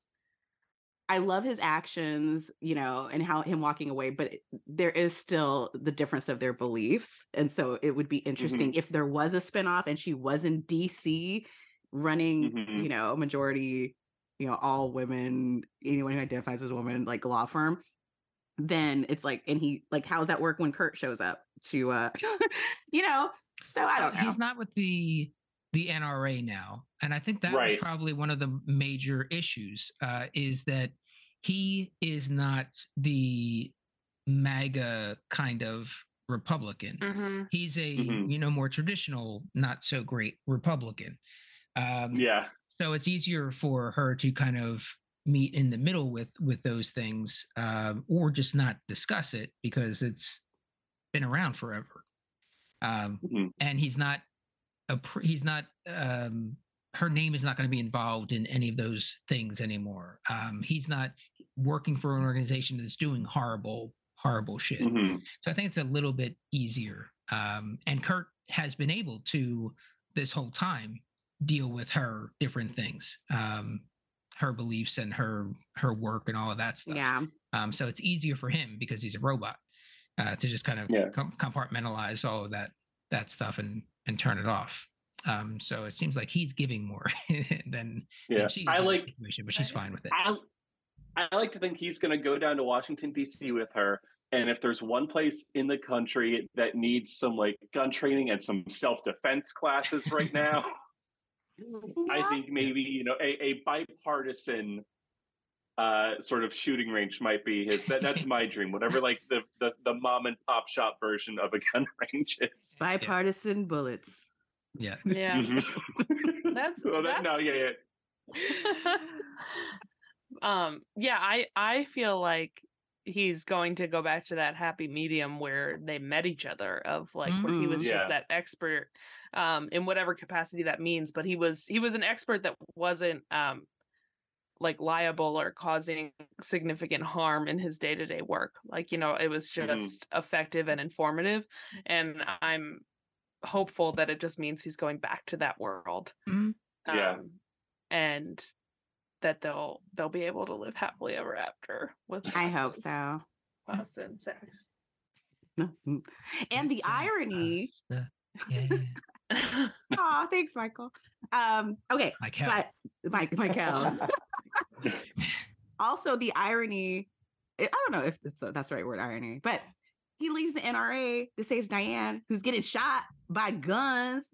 [1.09, 4.09] I love his actions, you know, and how him walking away.
[4.09, 4.35] But
[4.67, 8.89] there is still the difference of their beliefs, and so it would be interesting if
[8.89, 11.45] there was a spinoff and she was in DC
[11.91, 12.83] running, Mhm.
[12.83, 13.95] you know, majority
[14.39, 17.79] you know all women anyone who identifies as a woman like law firm
[18.57, 21.91] then it's like and he like how does that work when kurt shows up to
[21.91, 22.09] uh
[22.91, 23.29] you know
[23.67, 25.31] so i don't know He's not with the
[25.73, 29.91] the NRA now, and I think that was probably one of the major issues.
[30.01, 30.91] Uh, is that
[31.43, 33.71] he is not the
[34.27, 35.93] MAGA kind of
[36.29, 36.97] Republican.
[36.99, 37.47] Mhm.
[37.51, 38.31] He's a Mhm.
[38.31, 41.17] you know more traditional, not so great Republican.
[41.75, 42.49] Um, Yeah.
[42.81, 44.87] so it's easier for her to kind of
[45.25, 50.01] meet in the middle with with those things um, or just not discuss it because
[50.01, 50.41] it's
[51.13, 52.05] been around forever
[52.81, 53.51] um, Mhm.
[53.59, 54.21] and he's not
[54.93, 56.55] a pr- he's not um,
[56.95, 60.61] her name is not going to be involved in any of those things anymore um,
[60.63, 61.11] he's not
[61.57, 65.21] working for an organization that's doing horrible horrible shit Mhm.
[65.41, 67.07] so I think it's a little bit easier.
[67.31, 69.73] Um, and Kurt has been able to
[70.15, 70.99] this whole time
[71.43, 73.81] deal with her different things, um,
[74.37, 76.95] her beliefs and her her work and all of that stuff.
[76.95, 77.21] yeah
[77.53, 79.57] Um, so it's easier for him because he's a robot
[80.17, 81.09] uh, to just kind of Yeah.
[81.09, 82.71] com- compartmentalize all of that
[83.11, 84.87] that stuff and and turn it off.
[85.25, 87.05] Um, so it seems like he's giving more
[87.67, 89.07] than, Yeah, than she's I like.
[89.07, 90.11] situation, but she's fine with it.
[90.13, 90.35] I,
[91.15, 93.51] I like to think he's going to go down to Washington D.C.
[93.51, 97.91] with her, and if there's one place in the country that needs some like gun
[97.91, 100.63] training and some self defense classes right now,
[102.11, 104.83] I think maybe you know a, a bipartisan
[105.77, 107.85] uh sort of shooting range might be his.
[107.85, 108.71] That that's my dream.
[108.71, 112.75] Whatever like the the, the mom and pop shop version of a gun range is.
[112.79, 114.29] bipartisan bullets.
[114.75, 114.95] Yeah.
[115.05, 115.41] Yeah.
[115.41, 115.63] Mhm.
[116.53, 117.71] That's- Well, that- no, that's- yeah,
[118.83, 118.97] yeah.
[120.41, 122.51] um yeah i i feel like
[123.05, 127.13] he's going to go back to that happy medium where they met each other of
[127.13, 127.85] like where he was Mhm.
[127.85, 127.97] Yeah.
[127.97, 128.87] just that expert
[129.33, 133.23] um in whatever capacity that means but he was he was an expert that wasn't
[133.29, 133.63] um
[134.63, 139.45] like liable or causing significant harm in his day-to-day work like you know it was
[139.51, 139.67] Mhm.
[139.77, 141.45] just effective and informative
[141.85, 142.79] and i'm
[143.45, 146.55] hopeful that it just means he's going back to that world Mhm.
[146.87, 147.11] Yeah.
[147.11, 147.31] um,
[147.91, 148.43] and
[149.21, 153.21] that they'll they'll be able to live happily ever after with I hope so.
[153.67, 154.67] pasta and sex.
[155.57, 157.67] And the Pizza, irony.
[157.67, 158.09] pasta.
[158.49, 159.67] Yeah.
[159.97, 160.89] Oh, thanks, Michael.
[161.31, 162.47] Um, okay, Like how?
[162.47, 163.97] but Mike, Michael.
[165.79, 167.09] also, the irony.
[167.59, 169.61] I I don't know if that's, that's the right word, irony, but
[170.17, 174.33] he leaves the NRA to save Diane, who's getting shot by guns.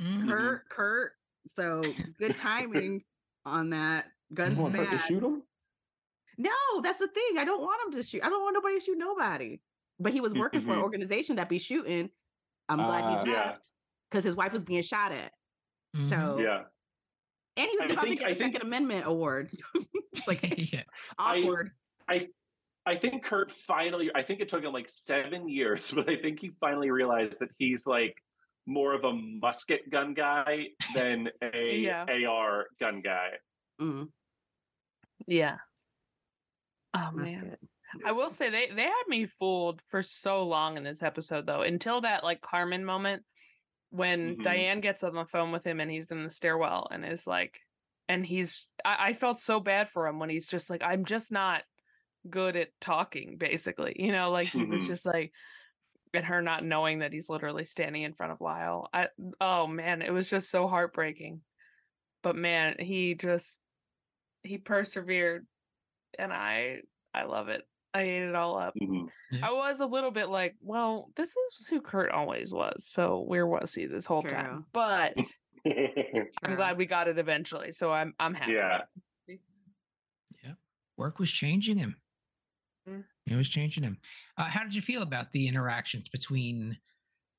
[0.00, 0.28] Mhm.
[0.28, 1.12] Kurt, Kurt.
[1.46, 1.82] So
[2.18, 3.02] good timing
[3.44, 4.06] on that.
[4.30, 5.06] You Guns want her to bad.
[5.08, 5.42] shoot him?
[6.36, 6.50] No,
[6.82, 7.38] that's the thing.
[7.38, 8.22] I don't want him to shoot.
[8.22, 9.60] I don't want nobody to shoot nobody.
[9.98, 10.82] But he was working for an Mhm.
[10.82, 12.10] organization that be shooting.
[12.68, 13.24] I'm glad Ah.
[13.24, 13.70] he left
[14.10, 15.32] because his wife was being shot at.
[15.96, 16.04] Mhm.
[16.04, 16.64] So Yeah.
[17.58, 19.50] And he was I about think- to I get a think- Second Amendment award.
[20.12, 20.82] it's like yeah.
[21.18, 21.70] I- awkward.
[22.86, 26.40] I think Kurt finally, I think it took him like seven years, but I think
[26.40, 28.16] he finally realized that he's like
[28.64, 32.06] more of a musket gun guy than a Yeah.
[32.26, 33.32] AR gun guy.
[33.78, 34.08] Mm,
[35.26, 35.56] yeah.
[36.94, 37.56] Oh that's man.
[38.06, 41.60] I will say they they had me fooled for so long in this episode though
[41.62, 43.22] until that like Carmen moment
[43.90, 44.42] when Mhm.
[44.42, 47.60] Diane gets on the phone with him and he's in the stairwell and is like
[48.08, 51.32] and he's I, I felt so bad for him when he's just like I'm just
[51.32, 51.62] not
[52.28, 54.86] good at talking basically you know like he was Mhm.
[54.86, 55.32] just like
[56.12, 59.08] and her not knowing that he's literally standing in front of Lyle I
[59.40, 61.42] oh man it was just so heartbreaking
[62.22, 63.58] but man he just
[64.42, 65.46] he persevered
[66.18, 66.80] and I
[67.14, 67.62] I love it
[67.94, 69.08] I ate it all up Mhm.
[69.42, 72.84] I was a little bit like, well, this is who Kurt always was.
[72.86, 74.30] So where was he this whole True.
[74.30, 74.66] time?
[74.72, 75.14] But
[76.42, 77.72] I'm glad we got it eventually.
[77.72, 78.52] So I'm I'm happy.
[78.52, 78.80] Yeah.
[79.26, 80.52] Yeah.
[80.96, 81.96] Work was changing him.
[82.88, 83.04] Mm.
[83.26, 83.98] It was changing him.
[84.36, 86.78] Uh, how did you feel about the interactions between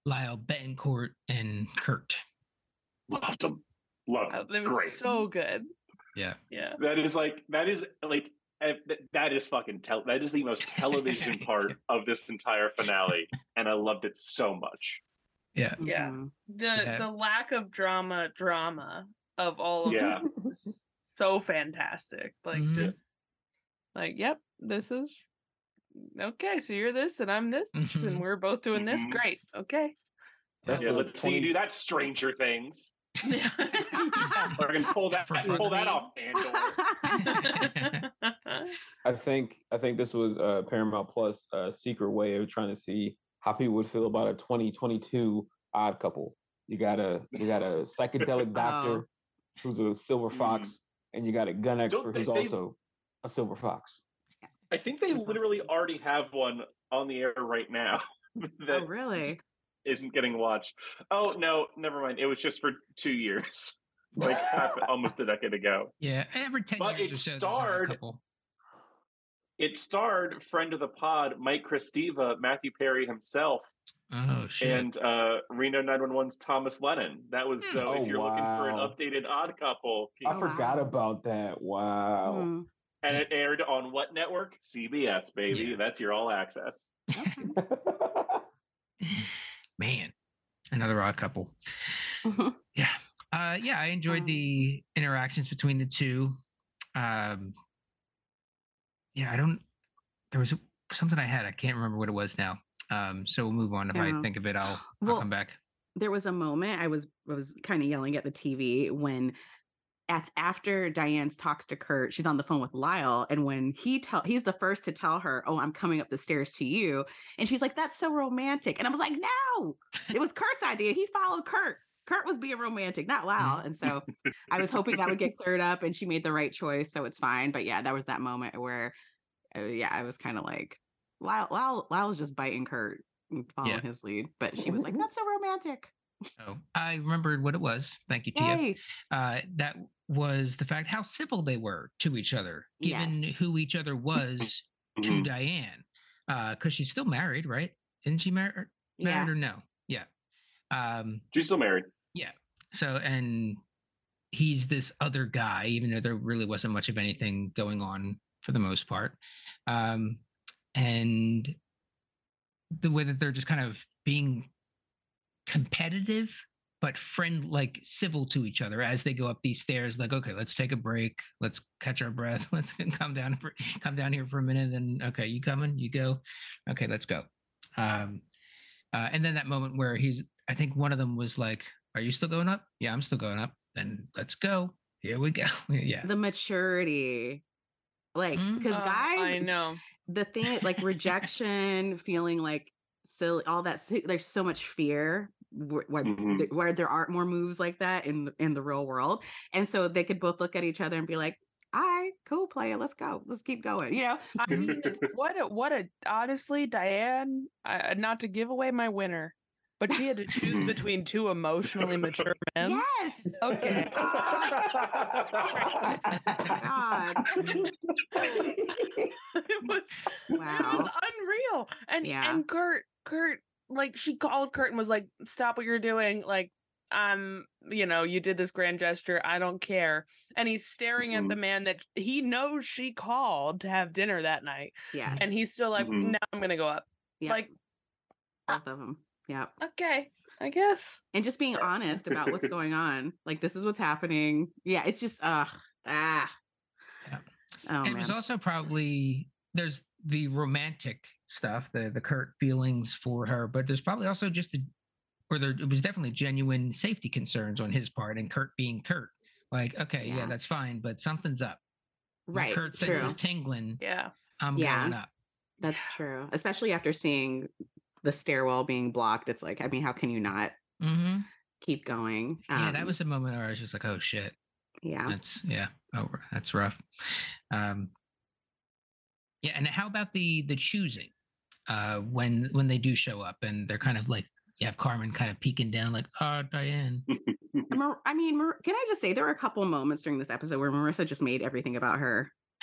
[0.05, 2.15] Lyle Betancourt and Kurt?
[3.09, 3.63] Loved him.
[4.07, 4.55] Loved Uh, him.
[4.55, 4.91] It was Great.
[4.91, 5.65] so good.
[6.15, 6.33] Yeah.
[6.49, 6.73] Yeah.
[6.79, 8.31] that is like, that is like,
[9.13, 13.67] that is fucking tel- that is the most television part of this entire finale and
[13.69, 15.01] i loved it so much
[15.55, 15.75] Yeah.
[15.81, 16.09] Yeah.
[16.09, 16.31] Mhm.
[16.55, 16.97] The Yeah.
[16.99, 20.19] the lack of drama drama of all of Yeah.
[20.23, 20.79] it was
[21.15, 22.33] so fantastic.
[22.45, 22.75] Like Mhm.
[22.75, 23.05] just
[23.95, 25.11] like, yep, this is
[26.19, 28.07] okay, so you're this and I'm this, Mhm.
[28.07, 29.01] and we're both doing this.
[29.01, 29.11] Mhm.
[29.11, 29.41] Great.
[29.55, 29.95] Okay.
[30.65, 32.93] That's yeah let's see you do that stranger things
[33.25, 33.49] Yeah.
[34.60, 38.12] or can pull that Different pull that off Andor.
[39.05, 42.75] I think I think this was uh, Paramount Plus uh, secret way of trying to
[42.75, 46.36] see how people would feel about a 2022 odd couple.
[46.67, 49.08] You got a you got a psychedelic doctor
[49.63, 50.38] who's a silver Mhm.
[50.38, 50.79] fox,
[51.13, 52.75] and you got a gun expert they- who's they- also
[53.25, 54.03] a silver fox.
[54.71, 57.99] i think they literally already have one on the air right now
[58.69, 59.38] oh, really?
[59.85, 60.73] Just isn't getting watched
[61.11, 63.75] oh no never mind it was just for two years
[64.15, 66.25] like half, almost a decade ago Yeah.
[66.33, 67.97] Every 10 But years it so, starred-
[69.57, 73.61] it starred friend of the pod mike christiva matthew perry himself
[74.11, 74.71] Oh, shit.
[74.71, 77.25] and uh Reno 911's Thomas Lennon.
[77.29, 77.73] That was Hmm.
[77.73, 80.11] so if Oh, you're looking for an updated odd couple.
[80.25, 80.81] I Oh, forgot wow.
[80.81, 81.61] about that.
[81.61, 82.31] Wow.
[82.39, 82.65] Mm.
[83.03, 84.55] And it aired on what network?
[84.63, 85.59] CBS, baby.
[85.59, 85.75] Yeah.
[85.77, 86.91] That's your all access.
[89.79, 90.11] Man,
[90.71, 91.49] another odd couple.
[92.23, 92.53] Mhm.
[93.31, 96.33] Uh, yeah, I enjoyed Um, the interactions between the two.
[96.95, 97.53] Um,
[99.13, 99.61] yeah, I don't.
[100.31, 100.53] There was
[100.91, 101.45] something I had.
[101.45, 102.59] I can't remember what it was now.
[102.89, 103.89] Um, so we'll move on.
[103.91, 104.17] If Yeah.
[104.17, 105.51] I think of it, I'll, I'll come back.
[105.95, 109.33] there was a moment I was I was kind of yelling at the TV when
[110.09, 113.99] at after Diane's talks to Kurt, she's on the phone with Lyle, and when he
[113.99, 117.05] tell he's the first to tell her, "Oh, I'm coming up the stairs to you,"
[117.37, 119.77] and she's like, "That's so romantic," and I was like, "No,
[120.13, 120.93] it was Kurt's idea.
[120.93, 121.77] He followed Kurt.
[122.05, 123.59] Kurt was being romantic, not Lyle.
[123.63, 124.01] And so
[124.49, 126.91] I was hoping that would get cleared up and she made the right choice.
[126.91, 127.51] So it's fine.
[127.51, 128.95] But yeah, that was that moment where,
[129.55, 130.79] uh, yeah, I was kind of like,
[131.19, 133.81] Lyle, Lyle, Lyle was just biting Kurt and following Yeah.
[133.81, 134.25] his lead.
[134.39, 135.87] But she was like, that's so romantic.
[136.45, 137.97] Oh, I remembered what it was.
[138.10, 138.75] Thank you, Tia.
[139.12, 139.77] Uh, that
[140.08, 143.36] was the fact how civil they were to each other, given Yes.
[143.36, 144.63] who each other was
[145.01, 145.25] to Mhm.
[145.25, 145.84] Diane.
[146.27, 147.71] Because she's still married, right?
[148.05, 148.67] Isn't she married?
[148.97, 149.25] Yeah.
[149.27, 149.62] Or no?
[149.88, 150.05] Yeah.
[150.71, 151.86] Um, She's still married.
[152.13, 152.32] Yeah.
[152.73, 153.58] So and
[154.32, 158.51] he's this other guy even though there really wasn't much of anything going on for
[158.51, 159.17] the most part
[159.65, 160.19] um
[160.75, 161.55] and
[162.82, 164.47] the way that they're just kind of being
[165.49, 166.29] competitive
[166.81, 170.31] but friend like civil to each other as they go up these stairs like okay
[170.31, 171.19] let's take a break.
[171.41, 172.47] Let's catch our breath.
[172.53, 175.77] Let's come down for, come down here for a minute then okay you coming?
[175.77, 176.19] You go?
[176.69, 177.23] Okay let's go.
[177.75, 178.21] Um
[178.93, 182.01] uh, and then that moment where he's i think one of them was like are
[182.01, 182.63] you still going up?
[182.79, 183.51] Yeah i'm still going up.
[183.75, 184.71] Then let's go.
[184.99, 185.45] Here we go.
[185.69, 186.05] Yeah.
[186.05, 187.43] The maturity.
[188.15, 189.75] Like, because Uh, guys, I know.
[190.07, 192.71] the thing like rejection feeling like
[193.05, 196.38] silly all that there's so much fear where, where, Mhm.
[196.38, 199.88] th- where there aren't more moves like that in in the real world and so
[199.88, 201.38] they could both look at each other and be like
[201.73, 204.81] all right cool player let's go let's keep going you know I mean,
[205.15, 207.47] what a what a honestly, Diane.
[207.65, 209.33] Uh, not to give away my winner,
[209.79, 212.71] but she had to choose between two emotionally mature men.
[212.71, 213.88] yes Okay.
[213.95, 215.99] God.
[218.15, 219.13] it
[219.67, 219.81] was
[220.29, 221.69] it was unreal.
[221.88, 222.31] And Yeah.
[222.33, 226.51] and Kurt, Kurt, like she called Kurt and was like, "Stop what you're doing!" Like,
[226.91, 229.21] um, you know, you did this grand gesture.
[229.23, 230.08] I don't care.
[230.36, 231.29] And he's staring at Mhm.
[231.29, 235.53] the man that he knows she called to have dinner that night, yes and he's
[235.53, 236.12] still like, Mhm.
[236.13, 236.88] "No, I'm gonna go up."
[237.19, 237.49] Yep, Like,
[238.47, 241.01] both of them yeah okay, I guess.
[241.13, 244.99] and just being honest about what's going on like this is what's happening yeah it's
[244.99, 245.45] just uh
[245.86, 246.32] ah
[247.08, 247.19] Yeah.
[247.69, 252.93] oh and man it was also probably there's the romantic stuff the the kurt feelings
[252.93, 254.61] for her but there's probably also just the
[255.31, 259.09] or there it was definitely genuine safety concerns on his part and kurt being kurt
[259.51, 260.25] like okay yeah, Yeah.
[260.25, 261.59] that's fine but something's up
[262.25, 262.87] When right kurt true.
[262.97, 264.09] senses tingling Yeah.
[264.41, 264.81] i'm Yeah.
[264.81, 265.09] going up
[265.61, 266.27] That's true.
[266.31, 267.47] Especially after seeing
[268.01, 269.27] the stairwell being blocked.
[269.27, 271.17] It's like, I mean, how can you not hmm
[271.61, 272.41] keep going?
[272.49, 274.33] yeah that Um, was a moment where i was just like oh shit
[274.81, 275.09] yeah.
[275.09, 276.81] that's yeah oh that's rough
[277.51, 277.89] um
[279.41, 281.09] yeah and how about the the choosing
[281.69, 284.25] uh when when they do show up and they're kind of like
[284.60, 287.03] you have carmen kind of peeking down like oh diane
[287.73, 290.29] Mar- I mean, Mar- can I just say there were a couple moments during this
[290.29, 292.32] episode where Marissa just made everything about her.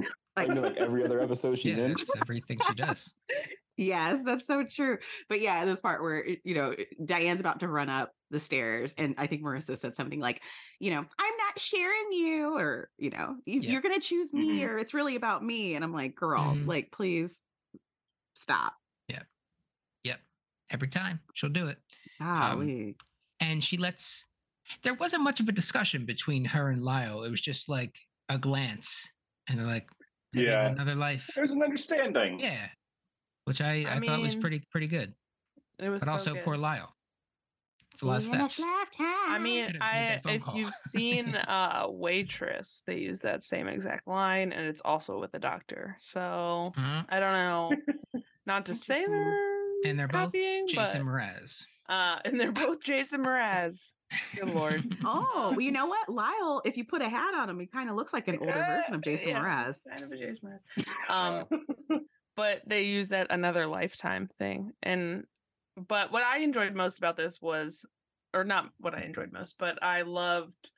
[0.00, 0.02] I
[0.36, 1.90] Like, know, like every other episode she's yeah, in.
[1.90, 3.12] that's everything she does
[3.76, 4.98] yes, that's so true.
[5.28, 9.14] But yeah, this part where you know Diane's about to run up the stairs, and
[9.18, 10.40] I think Marissa said something like,
[10.80, 13.72] you know, I'm not sharing you, or you know, you, Yeah.
[13.72, 14.68] you're gonna choose me, Mhm.
[14.68, 15.74] or it's really about me.
[15.74, 16.66] And I'm like, girl, Mhm.
[16.66, 17.42] like, please
[18.38, 18.74] stop.
[19.08, 19.26] yep
[20.04, 20.20] Yep.
[20.70, 21.78] every time she'll do it
[22.20, 22.96] um, Golly.
[23.40, 24.24] and she lets
[24.82, 27.94] there wasn't much of a discussion between her and lyle it was just like
[28.28, 29.08] a glance
[29.48, 29.88] and they're like
[30.32, 30.68] Yeah.
[30.68, 32.38] another life There's an understanding.
[32.38, 32.68] yeah
[33.44, 35.14] which i i, I thought was pretty pretty good
[35.78, 36.44] It was but so also good.
[36.44, 36.94] poor lyle
[37.98, 38.96] it's a lot of See you next steps.
[39.00, 40.56] I mean, I if call.
[40.56, 45.40] you've seen uh Waitress, they use that same exact line, and it's also with the
[45.40, 45.96] doctor.
[46.00, 47.02] So Uh-huh.
[47.08, 49.12] I don't know, not to say Interesting.
[49.82, 53.92] they're And they're both jason but, mraz uh, and they're both Jason Mraz.
[54.36, 54.84] Good lord.
[55.04, 56.08] Oh, well, you know what?
[56.10, 58.52] Lyle, if you put a hat on him, he kind of looks like an older
[58.52, 59.84] version of Jason yeah, Mraz.
[59.88, 60.60] kind of a Jason
[61.08, 61.10] Mraz.
[61.10, 61.64] Um,
[62.36, 65.24] but they use that another lifetime thing, and
[65.86, 67.84] but what I enjoyed most about this was,
[68.34, 70.70] or not what I enjoyed most, but I loved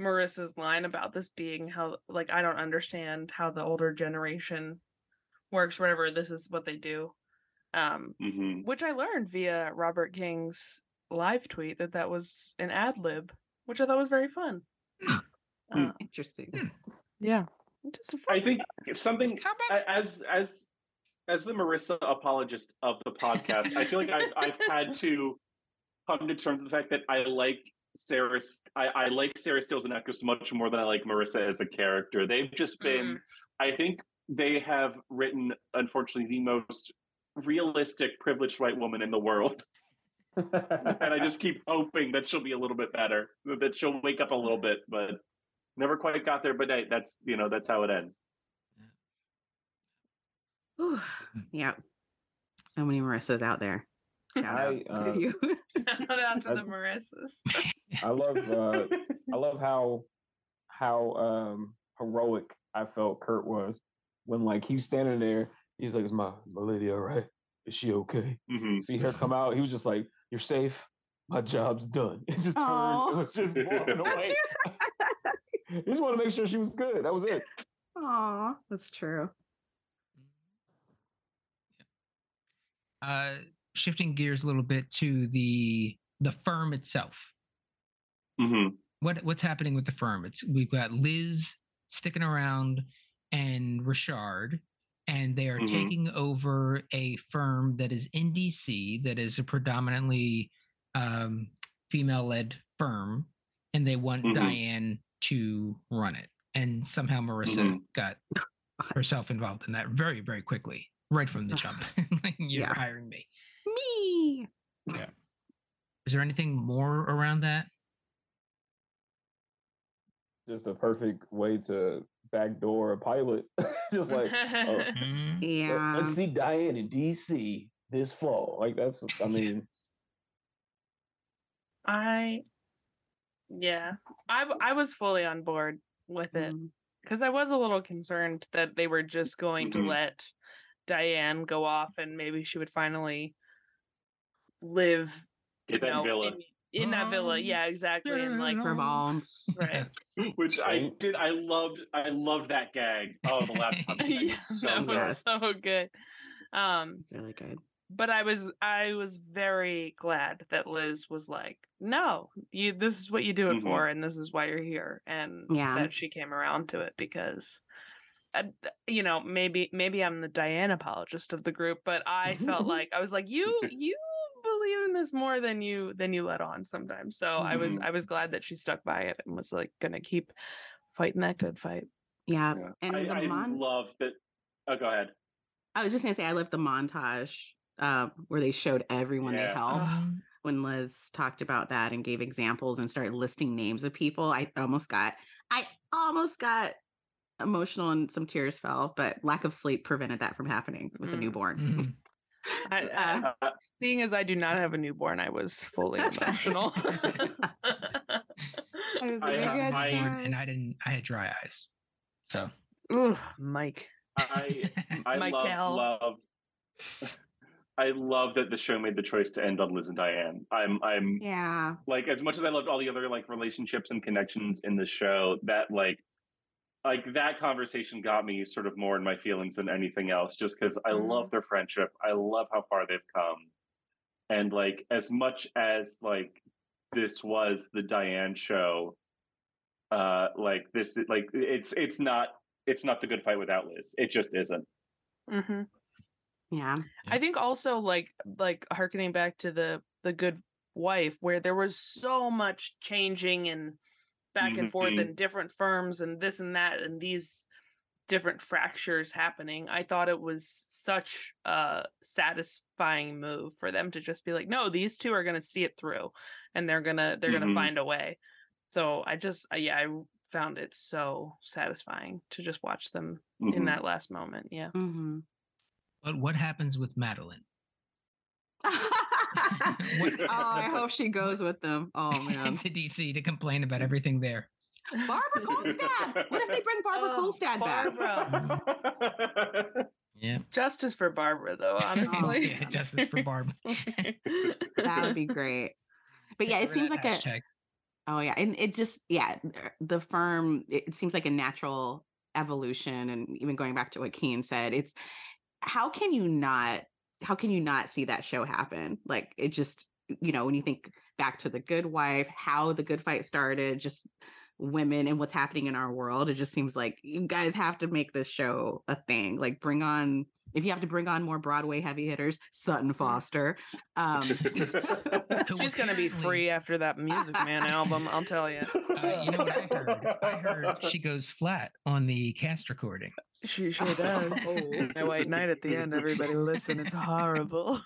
[0.00, 4.80] Marissa's line about this being how like I don't understand how the older generation
[5.50, 5.78] works.
[5.80, 7.12] Whatever this is what they do,
[7.74, 10.60] um, hmm which I learned via Robert King's
[11.10, 13.32] live tweet that that was an ad lib,
[13.66, 14.62] which I thought was very fun.
[15.02, 15.16] Hmm.
[15.72, 16.70] Uh, Interesting.
[17.20, 17.44] yeah,
[17.94, 18.60] just a I fun- think
[18.92, 20.66] something How about as as
[21.28, 25.38] as the Marissa apologist of the podcast, I feel like I've I've had to
[26.06, 27.60] come to terms with the fact that I like
[27.94, 28.40] Sarah.
[28.74, 31.66] I, I like Sarah Steele and actress much more than I like Marissa as a
[31.66, 32.26] character.
[32.26, 33.06] They've just been.
[33.06, 33.20] Mm.
[33.58, 36.92] I think they have written, unfortunately, the most
[37.34, 39.64] realistic, privileged white woman in the world,
[40.36, 44.20] and I just keep hoping that she'll be a little bit better, that she'll wake
[44.20, 45.12] up a little bit, but
[45.76, 46.54] never quite got there.
[46.54, 48.20] But hey, that's you know that's how it ends.
[50.76, 51.00] Whew.
[51.52, 51.74] Yeah.
[52.68, 53.86] So many Marissas out there.
[54.36, 55.34] Shout out I, uh, to you.
[55.88, 57.40] Shout out to the Marissas.
[58.02, 58.86] I love uh
[59.32, 60.02] I love how
[60.68, 63.76] how um heroic I felt Kurt was
[64.26, 65.50] when like he was standing there.
[65.78, 67.24] He's like, "Is my is my lady all right?
[67.64, 68.82] Is she okay?" Mhm.
[68.82, 69.54] See her come out.
[69.54, 70.76] He was just like, "You're safe.
[71.28, 72.56] My job's done." It just turned.
[72.68, 73.10] Aw.
[73.10, 74.34] It was just walking That's away.
[75.68, 77.04] he just want to make sure she was good.
[77.04, 77.42] That was it.
[77.96, 79.30] Aw, that's true.
[83.06, 83.36] Uh
[83.74, 87.16] shifting gears a little bit to the the firm itself
[88.40, 88.74] Mm-hmm.
[89.00, 91.56] what what's happening with the firm it's we've got liz
[91.88, 92.82] sticking around
[93.32, 94.60] and richard
[95.06, 95.66] and they are Mhm.
[95.70, 100.50] taking over a firm that is in dc that is a predominantly
[100.94, 101.48] um
[101.90, 103.26] female-led firm
[103.72, 104.34] and they want Mhm.
[104.34, 107.80] diane to run it and somehow marissa Mhm.
[107.94, 108.18] got
[108.94, 111.78] herself involved in that very very quickly right from the jump
[112.24, 112.74] Like, you're Yeah.
[112.74, 113.26] hiring me
[113.66, 114.48] Me.
[114.86, 115.06] Yeah.
[116.06, 117.66] is there anything more around that
[120.48, 123.44] Just a perfect way to backdoor a pilot.
[123.92, 125.96] just like, oh, Mm, let- Yeah.
[125.96, 128.56] let's see Diane in DC this fall.
[128.60, 129.02] Like that's.
[129.22, 129.66] I mean,
[131.86, 132.42] I,
[133.48, 133.92] yeah,
[134.28, 136.70] I I was fully on board with it Mm.
[137.02, 139.72] because I was a little concerned that they were just going Mhm.
[139.72, 140.24] to let
[140.86, 143.34] Diane go off and maybe she would finally
[144.62, 145.10] live
[145.68, 146.26] Get you that know, villa.
[146.72, 147.34] in, in that villa.
[147.38, 148.20] Um, Yeah, exactly.
[148.20, 149.44] And like, For bombs.
[149.58, 149.86] right.
[150.36, 151.14] Which I did.
[151.14, 151.80] I loved.
[151.92, 153.16] I loved that gag.
[153.26, 153.98] Oh, the laptop.
[154.00, 154.96] thing yeah, was so that good.
[154.96, 155.90] was so good.
[156.52, 157.58] Um, It's really good.
[157.90, 163.10] but I was I was very glad that Liz was like, "No, you this is
[163.10, 163.62] what you do it Mhm.
[163.62, 165.74] for and this is why you're here." And Yeah.
[165.76, 167.60] that she came around to it because th-
[168.86, 172.90] you know, maybe maybe I'm the Diane apologist of the group, but I felt like
[172.94, 173.96] I was like, "You you
[174.42, 177.84] believe in this more than you than you let on sometimes." So I was Mhm.
[177.84, 180.32] I was glad that she stuck by it and was like going to keep
[180.96, 181.88] fighting that good fight.
[182.26, 182.54] Yeah.
[182.56, 182.72] Yeah.
[182.82, 184.12] And I, the I mon- love that.
[184.68, 185.08] Oh, go ahead.
[185.74, 187.36] I was just gonna say I love the montage
[187.78, 189.54] uh, where they showed everyone they Yeah.
[189.54, 189.92] helped.
[189.94, 194.32] Um, when Liz talked about that and gave examples and started listing names of people,
[194.32, 195.14] I almost got
[195.50, 196.74] I almost got
[197.40, 201.16] emotional and some tears fell, but lack of sleep prevented that from happening with the
[201.16, 201.20] Mm.
[201.20, 201.58] newborn.
[201.58, 201.92] mhm.
[202.70, 202.90] I, I,
[203.26, 206.72] Uh, Uh, seeing as I do not have a newborn, I was fully emotional.
[206.76, 208.20] I
[209.10, 210.76] was I like, have I, my- and I didn't.
[210.86, 211.68] I had dry eyes.
[212.26, 212.50] So
[212.94, 213.88] Ugh, Mike.
[214.18, 214.70] I
[215.06, 216.14] I Mike love love.
[217.78, 220.46] I love that the show made the choice to end on Liz and Diane.
[220.50, 221.74] I'm I'm yeah.
[221.86, 224.86] like as much as I loved all the other like relationships and connections in the
[224.86, 225.98] show, that like
[226.86, 230.58] like that conversation got me sort of more in my feelings than anything else, just
[230.58, 231.08] because I Mhm.
[231.08, 231.90] love their friendship.
[232.00, 233.50] I love how far they've come.
[234.30, 236.40] And like as much as like
[236.92, 238.96] this was the Diane show,
[239.90, 242.28] uh like this like it's it's not
[242.66, 243.94] it's not the good fight without Liz.
[243.98, 244.66] It just isn't.
[245.28, 245.62] hmm
[246.50, 246.82] Yeah.
[247.08, 250.42] I think also like like harkening back to the the good
[250.74, 253.78] wife where there was so much changing and
[254.36, 255.00] back and forth Mhm.
[255.00, 257.44] and different firms and this and that and these
[258.08, 259.68] different fractures happening.
[259.68, 264.68] I thought it was such a satisfying move for them to just be like, no,
[264.70, 266.12] these two are going to see it through
[266.54, 267.48] and they're going to they're going Mhm.
[267.48, 268.18] to find a way.
[268.68, 269.86] So I just yeah, I
[270.30, 273.66] found it so satisfying to just watch them in Mhm.
[273.66, 274.48] that last moment.
[274.52, 274.70] Yeah.
[274.70, 275.20] hmm
[276.02, 277.44] but what happens with Madeline?
[279.36, 281.90] oh, I hope she goes with them.
[281.94, 282.46] Oh man.
[282.46, 284.48] into DC to complain about everything there.
[284.92, 286.30] Barbara Kolstad.
[286.30, 287.88] What if they bring Barbara Oh, Kolstad back?
[290.18, 290.38] Yeah.
[290.50, 292.52] Justice for Barbara, though, honestly.
[292.52, 293.48] yeah, justice for Barb.
[294.78, 295.72] That would be great.
[296.38, 297.42] But yeah, it seems like a.
[298.08, 299.36] Oh yeah, and it just yeah,
[299.80, 300.64] the firm.
[300.70, 304.72] It it seems like a natural evolution, and even going back to what Keen said,
[304.72, 304.94] it's
[305.60, 306.84] how can you not
[307.22, 308.98] how can you not see that show happen?
[309.06, 309.86] Like it just
[310.20, 313.78] you know when you think back to the Good Wife, how the Good Fight started,
[313.78, 314.06] just
[314.58, 316.28] women and what's happening in our world.
[316.28, 319.36] It just seems like you guys have to make this show a thing.
[319.38, 320.26] Like bring on
[320.56, 323.58] if you have to bring on more Broadway heavy hitters, Sutton Foster.
[323.94, 324.22] Um,
[325.58, 328.62] She's going to be free after that Music Man album, I'll tell you.
[328.74, 330.16] Uh, you know what I heard?
[330.22, 333.12] I heard she goes flat on the cast recording.
[333.44, 334.32] She sure does.
[334.46, 334.88] Oh.
[334.94, 337.80] My White Knight at the end, everybody listen, it's horrible.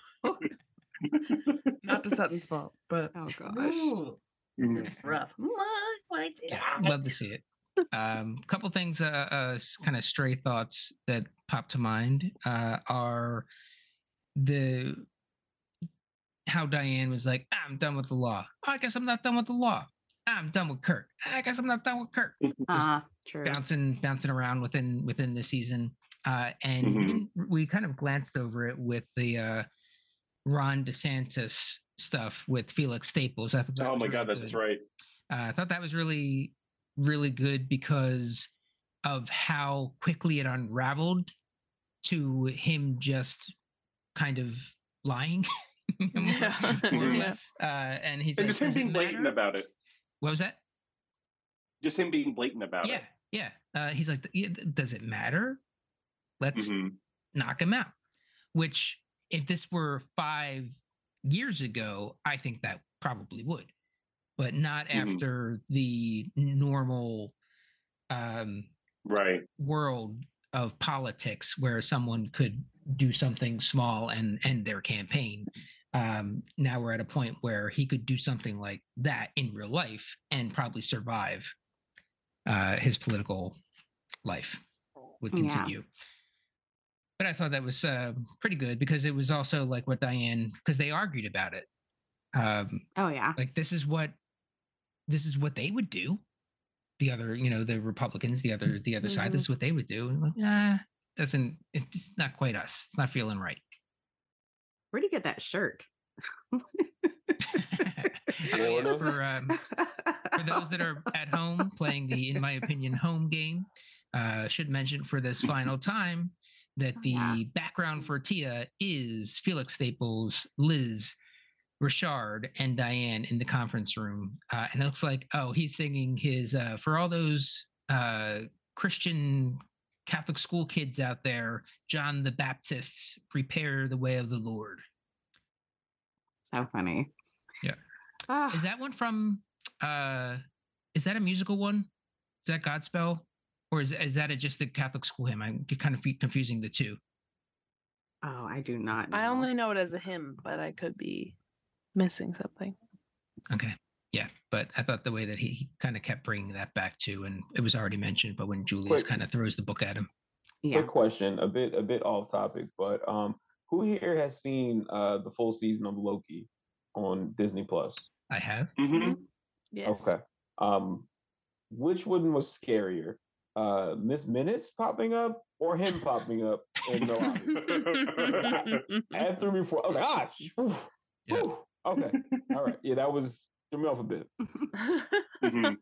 [1.83, 4.15] Not to Sutton's fault, but oh gosh.
[4.57, 5.33] It's rough.
[5.37, 7.43] My Yeah, I'd love to see it.
[7.93, 12.77] Um, a couple things, uh, uh, kind of stray thoughts that pop to mind uh,
[12.87, 13.45] are
[14.35, 14.95] the
[16.47, 18.45] how Diane was like, I'm done with the law.
[18.67, 19.85] Oh, I guess I'm not done with the law.
[20.27, 21.07] I'm done with Kurt.
[21.25, 22.33] I guess I'm not done with Kurt.
[22.41, 23.45] Just Uh, true.
[23.45, 25.91] bouncing bouncing around within within the season.
[26.25, 27.29] Uh, and we Mhm.
[27.49, 29.63] we kind of glanced over it with the uh,
[30.45, 33.55] Ron DeSantis stuff with Felix Staples.
[33.55, 34.57] I thought oh my really god, that's good.
[34.57, 34.79] right.
[35.31, 36.53] Uh, I thought that was really,
[36.97, 38.49] really good because
[39.03, 41.29] of how quickly it unraveled
[42.03, 43.53] to him just
[44.15, 44.55] kind of
[45.03, 45.45] lying,
[45.99, 46.75] more, Yeah.
[46.91, 47.49] more or less.
[47.61, 49.65] Uh, and he's And like, just him being blatant matter?" about it.
[50.19, 50.57] What was that?
[51.83, 53.03] Just him being blatant about Yeah, it.
[53.31, 53.49] yeah.
[53.73, 54.27] Uh, he's like,
[54.73, 55.59] does it matter?
[56.39, 56.95] Let's Mhm.
[57.33, 57.87] knock him out.
[58.53, 58.99] Which,
[59.29, 60.71] if this were five
[61.23, 63.71] years ago, I think that probably would,
[64.37, 65.13] but not Mhm.
[65.13, 67.33] after the normal
[68.09, 68.69] um,
[69.05, 69.47] Right.
[69.57, 72.63] world of politics where someone could
[72.97, 75.45] do something small and end their campaign.
[75.93, 79.69] Um, now we're at a point where he could do something like that in real
[79.69, 81.45] life and probably survive
[82.45, 83.55] uh, his political
[84.23, 84.61] life
[85.21, 85.83] would continue.
[87.21, 90.51] But I thought that was uh, pretty good because it was also like what Diane,
[90.55, 91.67] because they argued about it.
[92.35, 93.33] Um, Oh yeah.
[93.37, 94.09] like this is what
[95.07, 96.17] this is what they would do
[96.99, 99.71] the other you know the republicans the other the other side this is what they
[99.71, 100.79] would do and like ah
[101.15, 103.59] doesn't it's not quite us it's not feeling right
[104.89, 105.85] Where'd you get that shirt?
[108.97, 109.59] For um,
[110.35, 113.65] for those that are at home playing the in my opinion home game
[114.13, 116.31] uh should mention for this final time
[116.77, 117.43] that Oh, the yeah.
[117.53, 121.15] background for tia is felix staples liz
[121.79, 126.15] richard and diane in the conference room uh and it looks like oh he's singing
[126.15, 128.39] his uh for all those uh
[128.75, 129.57] christian
[130.05, 134.79] catholic school kids out there john the baptist's prepare the way of the lord
[136.43, 137.09] so funny.
[137.63, 137.75] Yeah.
[138.27, 139.39] Ah, Is that one from?
[139.81, 140.35] uh
[140.95, 141.85] Is that a musical one?
[142.45, 143.21] Is that Godspell,
[143.71, 145.41] or is is that a, just the Catholic school hymn?
[145.41, 146.97] I'm get- kind of confusing the two.
[148.23, 149.09] oh, I do not.
[149.09, 149.17] Know.
[149.17, 151.35] I only know it as a hymn, but I could be
[151.95, 152.75] missing something.
[153.51, 153.73] Okay,
[154.11, 156.97] yeah, but I thought the way that he, he kind of kept bringing that back
[156.99, 159.81] to, and it was already mentioned, but when Julius Quick- kind of throws the book
[159.81, 160.09] at him,
[160.63, 160.77] Yeah.
[160.81, 163.35] Quick question, a bit a bit off topic, but um,
[163.69, 166.47] who here has seen uh the full season of Loki
[166.93, 167.95] on Disney Plus?
[168.29, 168.67] I have.
[168.77, 169.13] hmm
[169.73, 170.05] Yes.
[170.05, 170.21] Okay.
[170.57, 171.07] Um,
[171.71, 173.15] which one was scarier?
[173.55, 179.03] Uh, Miss Minutes popping up or him popping up in the lobby?
[179.13, 180.51] After before, oh gosh.
[180.55, 180.75] Whew,
[181.27, 181.43] Yeah.
[181.85, 182.11] Okay.
[182.55, 182.77] All right.
[182.83, 184.27] Yeah, that was threw me off a bit.
[185.43, 185.77] Mhm.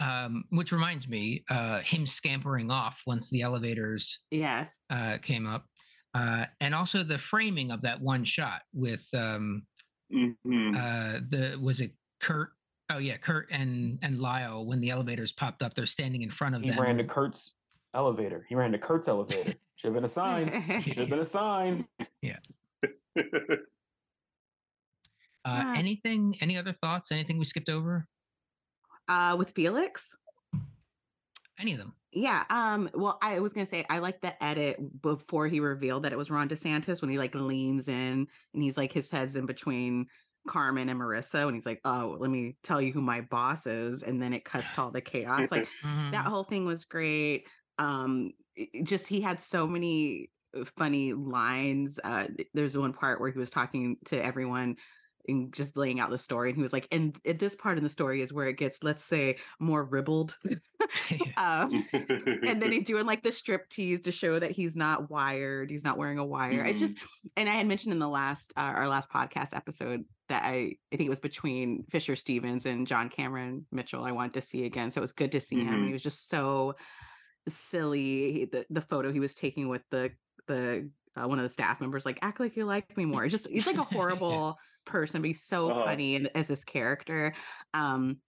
[0.00, 4.84] Um, which reminds me, uh, him scampering off once the elevators yes.
[4.90, 5.66] uh, came up,
[6.14, 9.66] uh, and also the framing of that one shot with um,
[10.12, 10.76] Mhm.
[10.76, 12.50] uh the was it Kurt?
[12.90, 16.54] Oh yeah, Kurt and and Lyle when the elevators popped up, they're standing in front
[16.54, 16.80] of He them.
[16.80, 17.52] ran to Kurt's
[17.94, 18.44] elevator.
[18.48, 19.54] He ran to Kurt's elevator.
[19.76, 20.48] Should have been a sign.
[20.82, 21.86] Should have been a sign.
[22.00, 22.04] uh,
[25.46, 25.74] Yeah.
[25.76, 26.36] anything?
[26.40, 27.10] Any other thoughts?
[27.12, 28.06] Anything we skipped over?
[29.08, 30.16] uh, with Felix.
[31.58, 31.92] Any of them?
[32.12, 32.44] Yeah.
[32.50, 32.88] Um.
[32.94, 36.30] Well, I was gonna say I like the edit before he revealed that it was
[36.30, 40.06] Ron DeSantis when he like leans in and he's like his head's in between
[40.48, 44.02] Carmen and Marissa and he's like, "Oh, let me tell you who my boss is,"
[44.02, 45.50] and then it cuts to all the chaos.
[45.50, 46.10] Like Mhm.
[46.12, 47.48] that whole thing was great.
[47.78, 48.32] Um,
[48.82, 51.98] just he had so many uh, funny lines.
[52.02, 54.76] Uh, there's one part where he was talking to everyone
[55.28, 57.84] and just laying out the story, and he was like, "And at this part in
[57.84, 60.36] the story is where it gets, let's say, more ribbled."
[61.38, 65.70] um, and then he's doing like the strip tease to show that he's not wired
[65.70, 66.98] he's not wearing a wire it's just
[67.38, 70.96] and i had mentioned in the last uh, our last podcast episode that i i
[70.96, 74.90] think it was between fisher stevens and john cameron mitchell i wanted to see again
[74.90, 75.86] so it was good to see him and Mhm.
[75.86, 76.74] he was just so
[77.48, 80.12] silly He- the the photo he was taking with the
[80.48, 83.48] the uh, one of the staff members like act like you like me more just
[83.48, 85.82] he's like a horrible person but he's so Uh-huh.
[85.84, 87.34] funny and as this character
[87.72, 88.18] um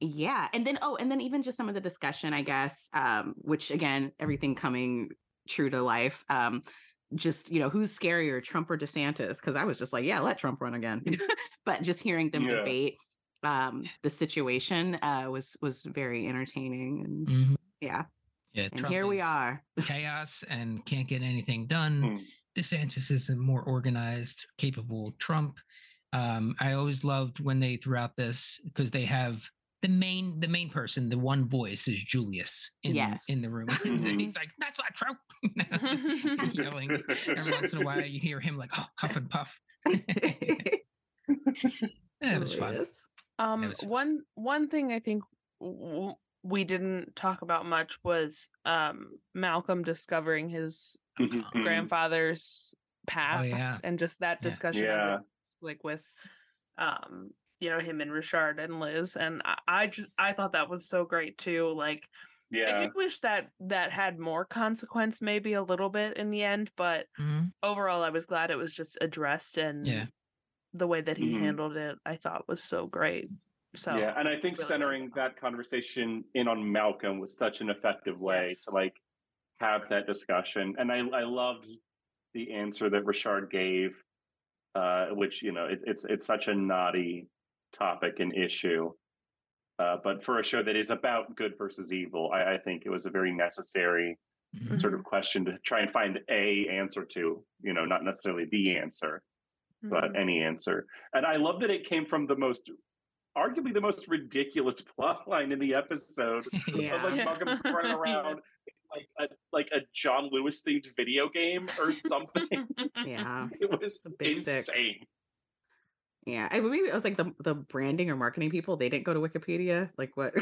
[0.00, 3.34] yeah and then oh and then even just some of the discussion i guess um
[3.38, 5.08] which again everything coming
[5.48, 6.62] true to life um
[7.14, 10.38] just you know who's scarier trump or desantis because i was just like yeah let
[10.38, 11.02] trump run again
[11.64, 12.56] but just hearing them Yeah.
[12.58, 12.96] debate
[13.42, 17.56] um the situation uh was was very entertaining and Mhm.
[17.80, 18.04] yeah
[18.58, 22.02] Yeah, and Trump here we are Chaos and can't get anything done.
[22.02, 22.20] Mm.
[22.60, 25.58] DeSantis is a more organized, capable Trump.
[26.12, 29.40] Um, I always loved when they threw out this because they have
[29.82, 33.22] the main the main person, the one voice is Julius in Yes.
[33.28, 33.68] in the room.
[33.84, 34.20] Mhm.
[34.20, 35.14] He's like, "That's not true,"
[36.64, 37.00] yelling.
[37.28, 39.56] Every once in a while, you hear him like, "Oh, huff and puff."
[39.86, 39.98] Yeah,
[42.20, 42.68] it was fun.
[42.72, 43.08] Hilarious.
[43.38, 43.88] Um, was fun.
[43.88, 45.22] one one thing I think
[45.60, 46.14] w-
[46.48, 51.44] we didn't talk about much was um Malcolm discovering his Mhm.
[51.64, 52.74] grandfather's
[53.06, 53.78] past Oh, yeah.
[53.84, 54.50] and just that Yeah.
[54.50, 55.14] discussion Yeah.
[55.16, 55.22] it,
[55.62, 56.02] like with
[56.78, 57.30] um
[57.60, 60.88] you know him and Richard and Liz and I, I just I thought that was
[60.88, 62.08] so great too like
[62.54, 66.70] I did wish that that had more consequence maybe a little bit in the end
[66.76, 67.52] but Mhm.
[67.62, 70.06] overall I was glad it was just addressed and Yeah.
[70.74, 71.40] the way that he Mhm.
[71.40, 73.30] handled it I thought was so great
[73.78, 77.70] so yeah, and I think really centering that conversation in on Malcolm was such an
[77.70, 78.62] effective way Yes.
[78.64, 78.96] to like
[79.60, 80.74] have that discussion.
[80.78, 81.68] And I I loved
[82.34, 83.90] the answer that Richard gave,
[84.74, 87.28] uh, which you know it, it's it's such a knotty
[87.72, 88.92] topic and issue.
[89.78, 92.90] Uh, but for a show that is about good versus evil, I, I think it
[92.90, 94.18] was a very necessary
[94.56, 94.78] Mhm.
[94.80, 97.44] sort of question to try and find a answer to.
[97.62, 99.22] You know, not necessarily the answer,
[99.82, 100.20] but Mhm.
[100.20, 100.86] any answer.
[101.12, 102.68] And I love that it came from the most,
[103.38, 106.46] arguably the most ridiculous plot line in the episode.
[106.68, 107.24] Of like Yeah.
[107.24, 108.40] Malcolm's running around
[108.94, 112.48] like a like a John Lewis themed video game or something.
[113.04, 113.48] Yeah.
[113.60, 114.68] it was The Big Six.
[114.68, 115.04] insane.
[116.26, 116.48] Yeah.
[116.50, 119.20] I maybe it was like the the branding or marketing people, they didn't go to
[119.20, 119.90] Wikipedia.
[119.98, 120.34] Like what?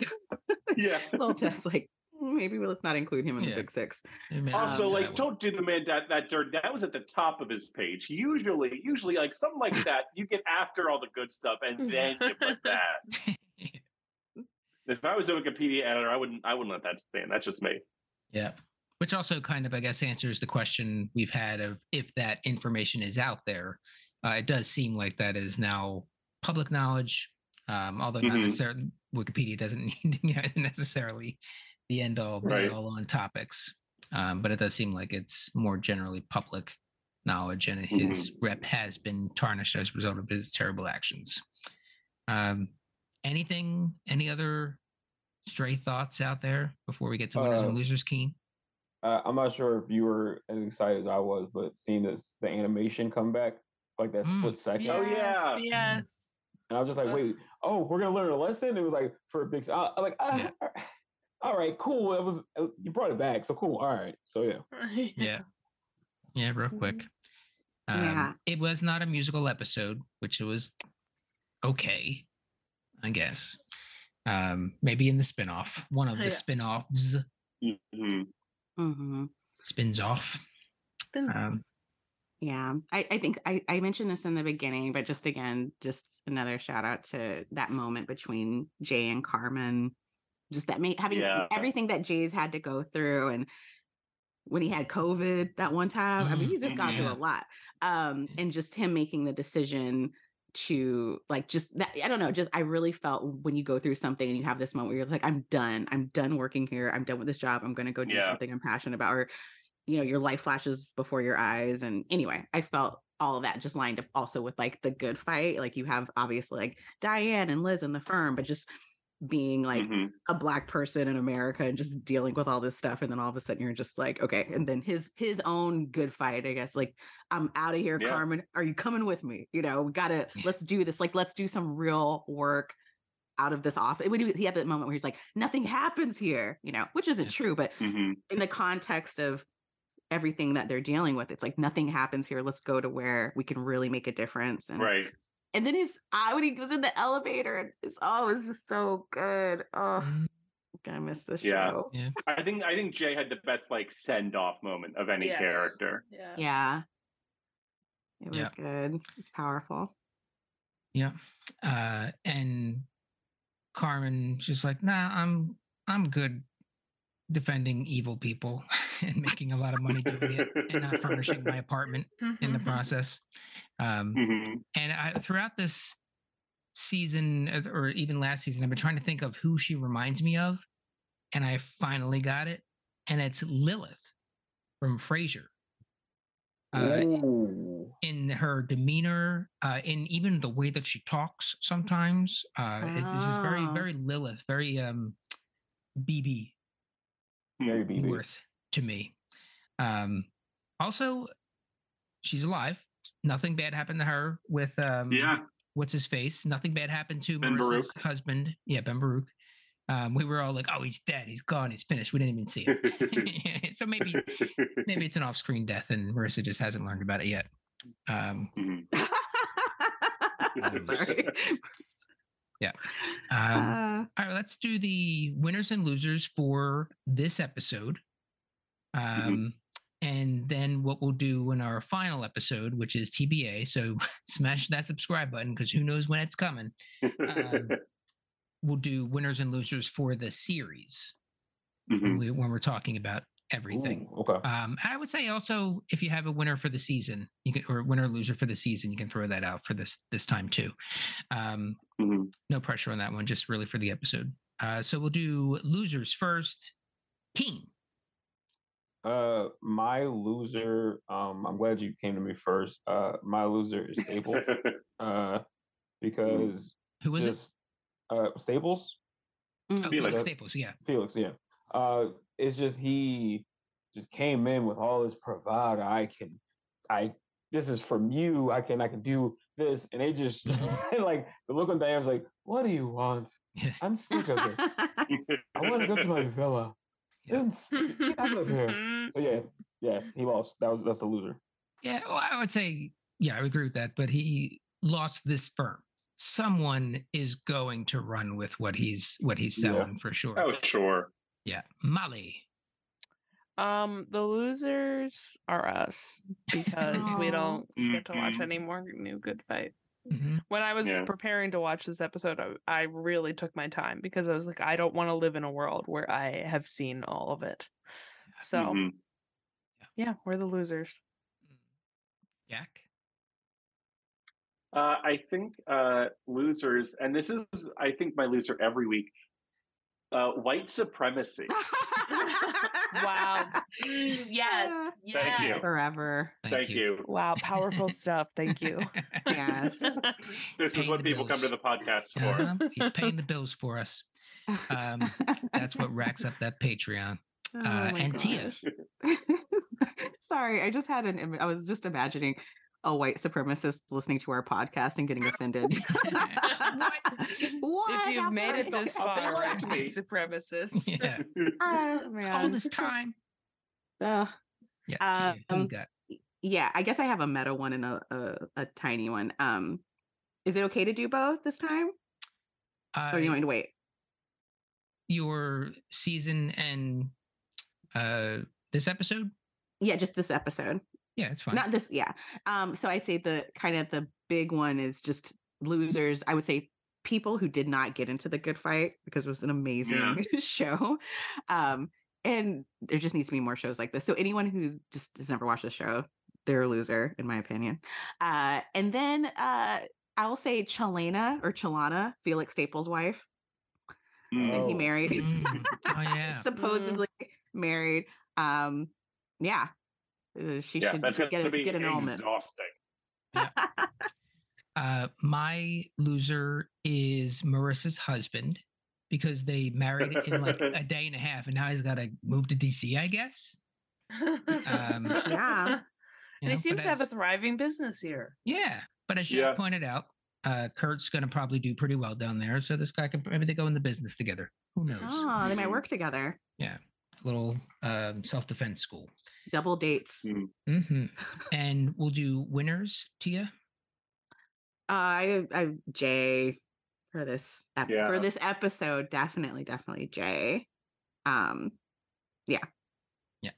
[0.77, 0.99] Yeah.
[1.13, 1.89] They'll just like "Mm,
[2.33, 3.51] maybe let's not include him in Yeah.
[3.51, 4.03] the big six.
[4.31, 6.49] They made it Also, like, don't do the man that that dirt.
[6.53, 8.09] That was at the top of his page.
[8.11, 12.17] Usually, usually, like something like that, you get after all the good stuff, and then
[12.21, 13.37] you put that.
[14.89, 16.43] If I was a Wikipedia editor, I wouldn't.
[16.45, 17.31] I wouldn't let that stand.
[17.31, 17.81] That's just me.
[18.31, 18.53] Yeah.
[18.99, 23.03] Which also kind of, I guess, answers the question we've had of if that information
[23.03, 23.81] is out there.
[24.25, 26.05] Uh, it does seem like that is now
[26.41, 27.29] public knowledge,
[27.69, 28.43] um, although not Mhm.
[28.43, 31.37] necessarily Wikipedia doesn't need you necessarily
[31.89, 32.71] the end all be Right.
[32.71, 33.75] all on topics.
[34.13, 36.73] Um, but it does seem like it's more generally public
[37.25, 38.09] knowledge, and Mm-hmm.
[38.09, 41.41] his rep has been tarnished as a result of his terrible actions.
[42.29, 42.69] Um,
[43.25, 44.79] anything, any other
[45.49, 48.35] stray thoughts out there before we get to winners Uh, and losers, Keen?
[49.03, 52.37] Uh, I'm not sure if you were as excited as I was, but seeing this
[52.41, 53.55] the animation come back
[53.99, 54.41] like that Mm.
[54.41, 55.57] split second, Oh, yeah.
[55.59, 56.33] yes
[56.69, 58.77] and I was just like, wait, oh, we're gonna learn a lesson.
[58.77, 59.63] It was like for a big.
[59.63, 60.69] s- I- I'm like, ah, Yeah.
[61.43, 62.15] All right, cool.
[62.15, 63.77] It was uh, you brought it back, so cool.
[63.77, 64.59] All right, so yeah.
[65.17, 65.41] Yeah.
[66.35, 67.03] Yeah, real quick.
[67.89, 68.33] Um, Yeah.
[68.47, 70.73] It was not a musical episode, which it was
[71.65, 72.25] okay,
[73.03, 73.57] I guess.
[74.27, 76.31] Um, maybe in the spinoff, one of the Yeah.
[76.31, 77.17] spin-offs
[77.63, 78.23] hmm
[78.77, 79.25] hmm
[79.63, 80.39] spins off.
[81.03, 81.65] Spins- Um,
[82.41, 86.23] Yeah, I, I think I, I mentioned this in the beginning, but just again, just
[86.27, 89.95] another shout out to that moment between Jay and Carmen.
[90.53, 91.49] Just that ma- having Yeah.
[91.51, 93.49] everything that Jay's had to go through, and
[94.45, 97.15] when he had COVID that one time, I mean, Mm, he's just gone through a
[97.15, 97.47] lot.
[97.83, 100.13] Um, and just him making the decision
[100.55, 103.97] to like just that I don't know, just I really felt when you go through
[103.97, 106.91] something and you have this moment where you're like, I'm done, I'm done working here,
[106.95, 108.23] I'm done with this job, I'm gonna go do Yeah.
[108.23, 109.29] something I'm passionate about, or
[109.87, 111.83] you know, your life flashes before your eyes.
[111.83, 115.19] And anyway, I felt all of that just lined up also with like the good
[115.19, 115.59] fight.
[115.61, 118.69] Like you have obviously like Diane and Liz in the firm, but just
[119.27, 120.13] being like Mhm.
[120.29, 123.01] a black person in America and just dealing with all this stuff.
[123.03, 124.47] And then all of a sudden you're just like, okay.
[124.53, 126.95] And then his his own good fight, I guess, like,
[127.31, 128.01] I'm out of here, Yeah.
[128.01, 128.43] Carmen.
[128.55, 129.49] Are you coming with me?
[129.53, 131.01] You know, we gotta let's do this.
[131.01, 132.75] Like, let's do some real work
[133.39, 134.09] out of this office.
[134.09, 137.09] When he he had that moment where he's like, nothing happens here, you know, which
[137.09, 138.17] isn't true, but Mhm.
[138.31, 139.45] in the context of
[140.11, 142.43] everything that they're dealing with, it's like nothing happens here.
[142.43, 144.71] Let's go to where we can really make a difference.
[144.71, 145.07] And Right.
[145.55, 148.45] And then his eye when he was in the elevator and his oh, it was
[148.47, 149.65] just so good.
[149.75, 150.05] Oh,
[150.89, 151.71] I miss this Yeah.
[151.71, 151.91] show.
[151.93, 152.11] yeah.
[152.27, 155.39] I think I think Jay had the best like send off moment of any Yes.
[155.41, 156.05] character.
[156.11, 156.35] Yeah.
[156.37, 156.83] Yeah.
[158.21, 158.51] It was Yeah.
[158.57, 159.01] good.
[159.19, 159.97] It's powerful.
[160.95, 161.13] Yeah.
[161.63, 162.83] Uh, and
[163.75, 165.57] Carmen, she's like, nah, I'm
[165.89, 166.43] I'm good
[167.33, 168.63] defending evil people
[169.03, 172.07] and making a lot of money doing it and not furnishing my apartment
[172.41, 173.21] in the process.
[173.79, 174.63] Um, Mhm.
[174.77, 175.95] and I, throughout this
[176.75, 180.23] season uh, or even last season, I've been trying to think of who she reminds
[180.23, 180.65] me of,
[181.33, 182.63] and I finally got it,
[183.09, 184.13] and it's Lilith
[184.81, 185.47] from Frasier.
[186.73, 187.01] Uh,
[188.03, 193.25] in her demeanor, uh, in even the way that she talks sometimes, uh, it's, it's
[193.25, 193.73] just very, Ah.
[193.73, 195.15] very Lilith, very um,
[196.05, 196.53] Bebe
[197.61, 198.09] Very Bebe.
[198.09, 198.39] worth
[198.73, 199.15] to me.
[199.79, 200.25] Um,
[200.81, 201.27] also,
[202.23, 202.77] she's alive.
[203.25, 205.39] Nothing bad happened to her with um, Yeah.
[205.75, 206.45] what's his face?
[206.45, 208.03] Nothing bad happened to Ben Marissa's Baruch.
[208.03, 208.57] husband.
[208.67, 209.29] Yeah, Ben Baruch.
[209.89, 211.29] Um, we were all like, "Oh, he's dead.
[211.29, 211.71] He's gone.
[211.71, 213.77] He's finished." We didn't even see it.
[213.77, 214.15] so maybe
[214.89, 217.47] maybe it's an off-screen death, and Marissa just hasn't learned about it yet.
[218.09, 218.87] Um, Mhm.
[220.85, 221.29] Sorry.
[223.31, 227.99] Um, Uh, all right, let's do the winners and losers for this episode.
[228.95, 229.55] Um,
[230.03, 233.67] And then what we'll do in our final episode, which is TBA.
[233.67, 233.97] So
[234.29, 236.71] smash that subscribe button because who knows when it's coming.
[237.03, 237.69] Um,
[238.63, 241.15] we'll do winners and losers for the series
[241.89, 242.19] when, Mhm.
[242.19, 243.23] we, when we're talking about
[243.53, 244.09] everything.
[244.13, 244.49] Ooh, okay.
[244.49, 247.65] Um, I would say also if you have a winner for the season, you can
[247.69, 250.27] or winner or loser for the season, you can throw that out for this this
[250.27, 250.71] time too.
[251.31, 252.33] Um, Mhm.
[252.51, 254.33] no pressure on that one, just really for the episode.
[254.61, 256.73] Uh, so we'll do losers first.
[257.35, 257.67] Keen.
[259.05, 260.99] Uh, my loser.
[261.09, 262.81] Um, I'm glad you came to me first.
[262.87, 264.37] Uh, my loser is Staples.
[265.01, 265.39] uh,
[266.01, 266.75] because
[267.05, 267.39] Who was it?
[268.11, 268.97] uh Staples.
[269.71, 270.23] Oh, mm, Felix Felix.
[270.23, 270.55] Staples.
[270.57, 270.73] Yeah.
[270.87, 271.31] Felix, yeah.
[271.77, 272.07] Uh,
[272.39, 273.45] it's just he
[273.95, 275.83] just came in with all this bravado.
[275.83, 276.31] I can,
[276.91, 277.13] I
[277.53, 278.51] this is from you.
[278.51, 281.01] I can, I can do this, and they just Mhm.
[281.05, 283.31] like the look on Diane's like, "What do you want?
[283.83, 284.59] I'm sick of this.
[285.55, 286.73] I want to go to my villa.
[287.27, 287.41] Yeah.
[287.41, 289.41] I'm s- Get out of here." So yeah,
[289.83, 290.57] yeah, he lost.
[290.61, 291.37] That was that's the loser.
[291.83, 292.01] Yeah.
[292.09, 293.93] Well, I would say, yeah, I agree with that.
[293.97, 295.77] But he lost this firm.
[296.19, 299.73] Someone is going to run with what he's what he's Yeah.
[299.73, 300.39] selling for sure.
[300.39, 301.13] oh, sure.
[301.47, 301.63] Yeah.
[301.83, 302.43] Molly.
[303.57, 305.99] Um, the losers are us
[306.53, 308.41] because we don't get to watch Mhm.
[308.43, 309.73] any more new good fight.
[310.11, 310.41] Mhm.
[310.49, 311.05] When I was Yeah.
[311.05, 314.61] preparing to watch this episode, I, I really took my time because I was like,
[314.61, 317.69] I don't want to live in a world where I have seen all of it.
[318.43, 318.93] So Mhm.
[319.95, 320.91] yeah, we're the losers.
[322.51, 322.83] Jack.
[324.73, 327.47] Uh, I think uh, losers, and this is,
[327.79, 329.13] I think, my loser every week.
[330.17, 331.47] Uh, white supremacy.
[333.03, 333.45] Wow.
[333.85, 334.93] Yes.
[335.13, 335.61] Thank you.
[335.61, 336.33] Forever.
[336.49, 337.05] Thank you.
[337.07, 338.29] Wow, powerful stuff.
[338.35, 338.81] Thank you.
[339.29, 339.77] Yes.
[340.59, 342.25] This is Paying what the people come to the podcast for.
[342.25, 342.55] Uh-huh.
[342.73, 344.03] He's paying the bills for us.
[344.71, 345.11] Um,
[345.53, 347.19] That's what racks up that Patreon.
[347.55, 348.53] Oh Uh, my and Tia.
[350.21, 351.19] Sorry, I just had an.
[351.19, 352.37] im- I was just imagining
[352.87, 355.77] a white supremacist listening to our podcast and getting offended.
[356.79, 356.93] What?
[357.61, 357.91] What?
[358.09, 359.89] if you've How made it this far, liked white me.
[359.89, 360.89] supremacists.
[361.01, 361.23] Yeah.
[361.61, 362.01] Oh,
[362.33, 363.15] All this time.
[364.03, 364.29] Ugh.
[364.89, 364.97] Yeah.
[364.99, 365.89] Tia, who you Um, got?
[366.43, 369.33] yeah, I guess I have a meta one and a, a a tiny one.
[369.39, 369.81] Um,
[370.45, 371.91] is it okay to do both this time,
[372.97, 373.69] or do you want to wait?
[375.09, 377.11] your season and
[377.95, 378.39] uh
[378.73, 379.31] this episode?
[379.81, 380.81] Yeah, just this episode.
[381.17, 381.55] Yeah, it's fine.
[381.55, 381.91] Not this.
[381.91, 382.13] Yeah.
[382.47, 382.75] Um.
[382.77, 386.23] So I'd say the kind of the big one is just losers.
[386.27, 386.69] I would say
[387.05, 390.99] people who did not get into the good fight because it was an amazing show.
[391.49, 391.91] Um.
[392.25, 394.05] And there just needs to be more shows like this.
[394.05, 396.05] So anyone who just has never watched the show,
[396.45, 397.81] they're a loser, in my opinion.
[398.21, 398.61] Uh.
[398.75, 399.81] And then uh,
[400.17, 403.25] I will say Chelena or Chelana, Felix Staples' wife,
[404.35, 404.51] Mm.
[404.51, 404.77] that he Oh.
[404.77, 405.13] married.
[405.13, 405.65] Mm.
[405.87, 406.39] Oh yeah.
[406.39, 407.07] supposedly
[407.55, 408.07] married.
[408.37, 408.89] Um.
[409.39, 409.69] Yeah.
[410.39, 412.19] Uh, she yeah, should that's get going to a, be get an annulment.
[412.21, 412.67] exhausting.
[414.75, 418.59] Uh my loser is Marissa's husband
[419.09, 422.47] because they married in like a day and a half and now he's gotta move
[422.49, 423.57] to DC, I guess.
[424.67, 425.69] Um, Yeah.
[425.69, 425.79] you
[426.43, 428.37] and he seems but to have a thriving business here.
[428.45, 428.83] Yeah.
[429.09, 429.55] But as you Yeah.
[429.55, 430.05] pointed out,
[430.45, 432.61] uh Kurt's gonna probably do pretty well down there.
[432.61, 434.53] So this guy can maybe they go in the business together.
[434.75, 435.01] Who knows?
[435.05, 435.71] Oh, they might Mhm.
[435.71, 436.39] work together.
[437.27, 439.11] Little um self-defense school.
[439.53, 440.25] Double dates.
[440.25, 440.49] Mm.
[440.67, 441.05] hmm
[441.53, 443.51] And we'll do winners, Tia.
[444.89, 446.61] Uh, I, I, Jay,
[447.11, 448.07] for this ep- Yeah.
[448.07, 450.69] for this episode, definitely, definitely Jay.
[451.27, 451.73] Um,
[452.47, 452.61] yeah,
[453.43, 453.51] Yeah.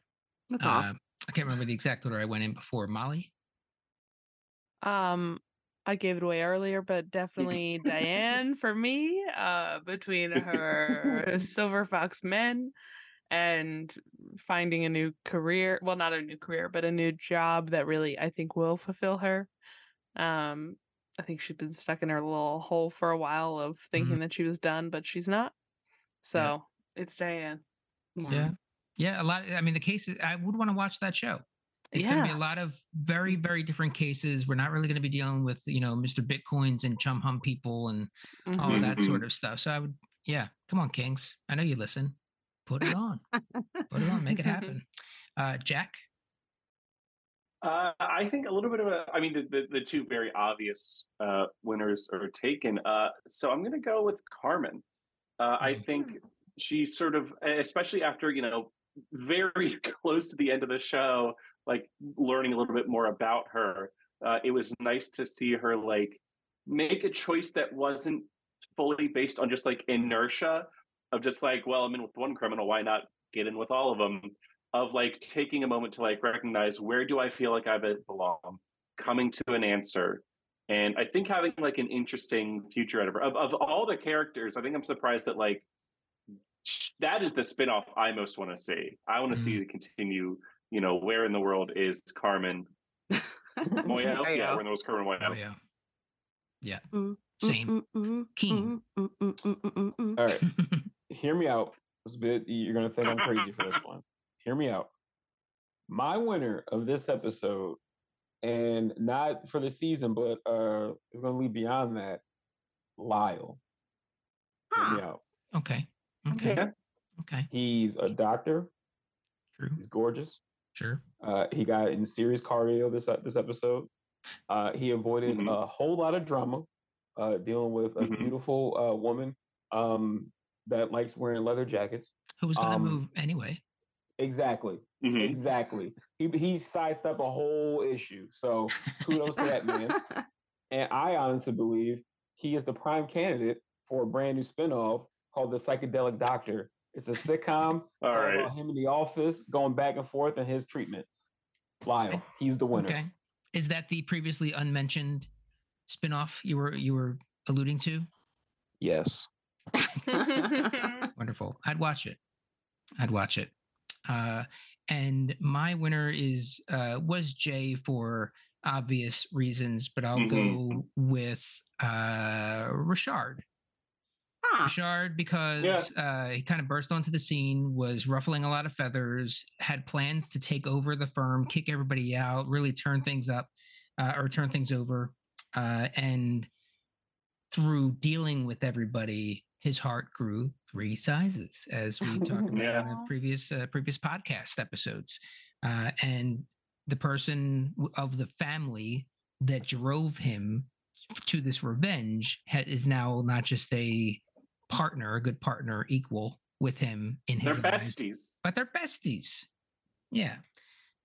[0.49, 0.71] That's all.
[0.79, 0.93] Uh,
[1.29, 2.87] I can't remember the exact order I went in before.
[2.87, 3.31] Molly.
[4.83, 5.39] Um,
[5.85, 9.23] I gave it away earlier, but definitely Diane for me.
[9.37, 12.73] Uh, between her Silver Fox Men
[13.31, 13.95] and
[14.39, 18.19] finding a new career, well, not a new career, but a new job that really
[18.19, 19.49] I think will fulfill her.
[20.17, 20.77] Um,
[21.19, 24.33] I think she's been stuck in her little hole for a while of thinking that
[24.33, 25.53] she was done, but she's not.
[26.23, 26.63] So
[26.97, 27.61] it's Diane.
[28.17, 28.51] Yeah.
[28.97, 29.21] Yeah.
[29.23, 29.45] A lot.
[29.51, 31.41] I mean, the cases, I would want to watch that show.
[31.91, 34.47] It's going to be a lot of very, very different cases.
[34.47, 36.21] We're not really going to be dealing with, you know, Mr.
[36.21, 38.09] Bitcoins and ChumHum people and
[38.47, 38.83] all of Mhm.
[38.83, 39.59] that sort of stuff.
[39.61, 39.95] So I would,
[40.27, 41.39] yeah, come on, Kings.
[41.49, 42.15] I know you listen.
[42.69, 43.19] Put it on.
[43.91, 44.23] Put it on.
[44.23, 44.83] Make it happen.
[45.39, 45.95] Uh, Jack.
[47.63, 49.07] Uh, I think a little bit of a.
[49.13, 52.79] I mean, the the, the two very obvious uh, winners are taken.
[52.85, 54.83] Uh, so I'm going to go with Carmen.
[55.41, 55.85] Uh, I Mm.
[55.87, 56.19] think
[56.59, 58.71] she sort of, especially after you know,
[59.13, 61.33] very close to the end of the show,
[61.67, 63.91] like learning a little bit more about her.
[64.25, 66.21] Uh, it was nice to see her like
[66.67, 68.23] make a choice that wasn't
[68.77, 70.65] fully based on just like inertia
[71.13, 73.03] of just like, well, I'm in with one criminal, why not
[73.33, 74.23] get in with all of them?
[74.75, 78.59] Of like taking a moment to like recognize where do I feel like I belong,
[78.99, 80.23] coming to an answer.
[80.69, 84.59] And I think having like an interesting future out of of, of all the characters,
[84.59, 85.63] I think I'm surprised that like
[87.01, 88.99] that is the spinoff I most want to see.
[89.07, 89.45] I want to mm-hmm.
[89.45, 90.37] see the continue,
[90.71, 92.67] you know, where in the world is Carmen
[93.59, 94.37] Moyano?
[94.37, 95.31] yeah, where in the world is Carmen Moyano?
[95.31, 95.53] Oh, yeah.
[96.61, 96.79] Yeah.
[96.93, 97.69] Mm, mm, Same.
[97.69, 98.83] Mm, mm, mm King.
[98.99, 100.41] Mm, all right.
[101.11, 101.75] Hear me out.
[102.05, 104.03] This bit you're gonna think I'm crazy for this one.
[104.45, 104.91] Hear me out.
[105.89, 107.77] My winner of this episode,
[108.43, 112.21] and not for the season, but uh is gonna lead beyond that,
[112.97, 113.59] Lyle.
[114.75, 115.21] Hear me out.
[115.57, 115.87] Okay.
[116.33, 116.53] Okay.
[116.53, 116.67] Okay.
[117.21, 117.49] okay.
[117.51, 118.67] He's a doctor.
[119.57, 119.71] True.
[119.77, 120.41] He's gorgeous.
[120.75, 121.03] Sure.
[121.23, 123.89] Uh, he got in serious cardio this uh, this episode.
[124.49, 125.49] Uh, he avoided mm-hmm.
[125.49, 126.63] a whole lot of drama,
[127.17, 128.15] uh, dealing with a mm-hmm.
[128.15, 129.35] beautiful uh, woman
[129.73, 130.27] um,
[130.69, 132.11] that likes wearing leather jackets.
[132.41, 133.61] Who was going to um, move anyway?
[134.19, 134.79] Exactly.
[135.05, 135.31] Mm-hmm.
[135.31, 135.93] Exactly.
[136.19, 138.27] He he sidestepped a whole issue.
[138.33, 138.69] So
[139.05, 139.91] kudos to that man.
[140.71, 142.01] And I honestly believe
[142.35, 143.59] he is the prime candidate
[143.89, 146.71] for a brand new spinoff called The Psychedelic Doctor.
[146.95, 147.83] It's a sitcom.
[148.03, 148.41] All right.
[148.41, 151.07] about him in the office going back and forth and his treatment.
[151.87, 152.89] Lyle, he's the winner.
[152.89, 153.07] Okay.
[153.53, 155.27] Is that the previously unmentioned
[155.89, 158.03] spinoff you were you were alluding to?
[158.81, 159.27] Yes.
[161.17, 161.59] Wonderful.
[161.65, 162.17] I'd watch it.
[162.99, 163.51] I'd watch it.
[164.09, 164.45] Uh,
[164.89, 168.33] and my winner is uh, was Jay for
[168.65, 170.71] obvious reasons, but I'll mm-hmm.
[170.71, 171.45] go with
[171.83, 173.43] uh, Richard.
[174.45, 174.65] Huh.
[174.65, 176.03] Richard, because yeah.
[176.03, 179.85] uh, he kind of burst onto the scene, was ruffling a lot of feathers, had
[179.85, 183.49] plans to take over the firm, kick everybody out, really turn things up
[183.99, 185.13] uh, or turn things over.
[185.55, 186.47] Uh, and
[187.53, 192.83] through dealing with everybody, his heart grew three sizes, as we talked about yeah.
[192.83, 195.19] in the previous uh, previous podcast episodes.
[195.65, 196.45] Uh, and
[196.87, 199.07] the person of the family
[199.41, 200.65] that drove him
[201.27, 204.19] to this revenge ha- is now not just a
[204.69, 209.45] partner, a good partner, equal with him in his they're besties, but they're besties.
[210.11, 210.37] Yeah.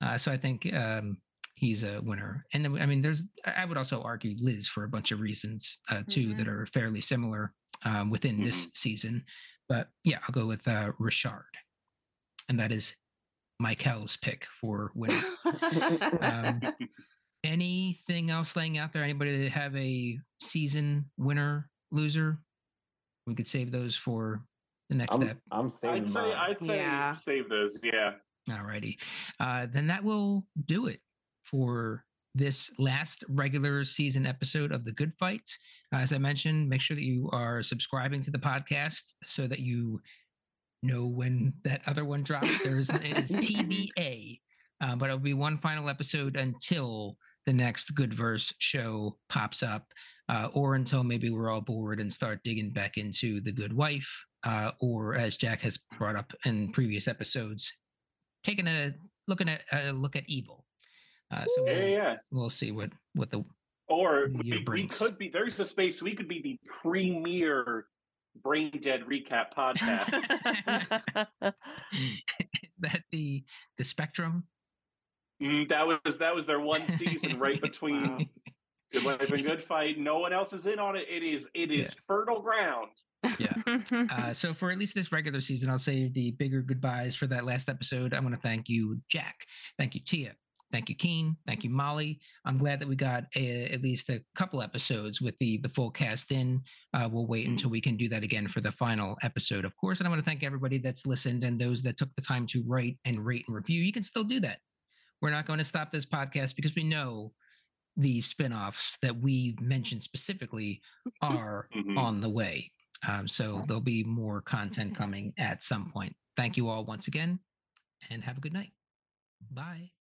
[0.01, 1.17] Uh, so I think um,
[1.55, 2.45] he's a winner.
[2.53, 6.03] And I mean, there's I would also argue Liz for a bunch of reasons uh,
[6.07, 6.37] too mm-hmm.
[6.37, 7.53] that are fairly similar
[7.85, 8.45] um, within mm-hmm.
[8.45, 9.23] this season.
[9.69, 11.45] But yeah, I'll go with uh, Richard,
[12.49, 12.95] and that is
[13.59, 15.23] Michael's pick for winner.
[16.21, 16.61] um,
[17.43, 19.03] anything else laying out there?
[19.03, 22.39] Anybody that have a season winner, loser?
[23.25, 24.41] We could save those for
[24.89, 25.37] the next I'm, step.
[25.51, 26.01] I'm saving.
[26.01, 26.33] I'd say.
[26.33, 27.11] I'd say yeah.
[27.13, 27.79] save those.
[27.81, 28.11] Yeah.
[28.49, 28.97] Alrighty.
[29.39, 30.99] Uh, then that will do it
[31.45, 32.03] for
[32.35, 35.57] this last regular season episode of the Good Fights.
[35.93, 39.59] Uh, as I mentioned, make sure that you are subscribing to the podcast so that
[39.59, 40.01] you
[40.81, 42.61] know when that other one drops.
[42.61, 44.39] There's it's TBA,
[44.81, 49.87] uh, but it'll be one final episode until the next Good Verse show pops up,
[50.29, 54.09] uh, or until maybe we're all bored and start digging back into The Good Wife,
[54.43, 57.71] uh, or as Jack has brought up in previous episodes,
[58.43, 58.93] taking a
[59.27, 60.62] looking at a look at evil.
[61.33, 63.43] Uh, so yeah, we'll, yeah, we'll see what what the
[63.87, 65.29] or we, we, could be.
[65.29, 67.87] There's a space we could be the premier
[68.41, 70.23] brain dead recap podcast.
[71.91, 73.43] Is that the
[73.77, 74.43] the spectrum?
[75.41, 78.19] Mm, that was that was their one season right between wow.
[78.91, 79.99] Good Wife and Good Fight.
[79.99, 81.07] No one else is in on it.
[81.09, 82.01] It is it is yeah.
[82.07, 82.91] fertile ground.
[83.39, 83.53] Yeah.
[84.11, 87.45] Uh, so for at least this regular season, I'll say the bigger goodbyes for that
[87.45, 88.13] last episode.
[88.13, 89.45] I want to thank you, Jack.
[89.77, 90.35] Thank you, Tia.
[90.73, 91.37] Thank you, Keen.
[91.45, 92.19] Thank you, Molly.
[92.45, 95.91] I'm glad that we got a, at least a couple episodes with the the full
[95.91, 96.63] cast in.
[96.95, 99.99] Uh, we'll wait until we can do that again for the final episode, of course.
[99.99, 102.63] And I want to thank everybody that's listened and those that took the time to
[102.65, 103.81] write and rate and review.
[103.81, 104.61] You can still do that.
[105.21, 107.33] We're not going to stop this podcast because we know
[107.95, 110.81] the spinoffs that we've mentioned specifically
[111.21, 111.99] are mm-hmm.
[111.99, 112.71] on the way.
[113.07, 116.15] Um, so there'll be more content coming at some point.
[116.35, 117.39] Thank you all once again
[118.09, 118.71] and have a good night.
[119.51, 119.91] Bye.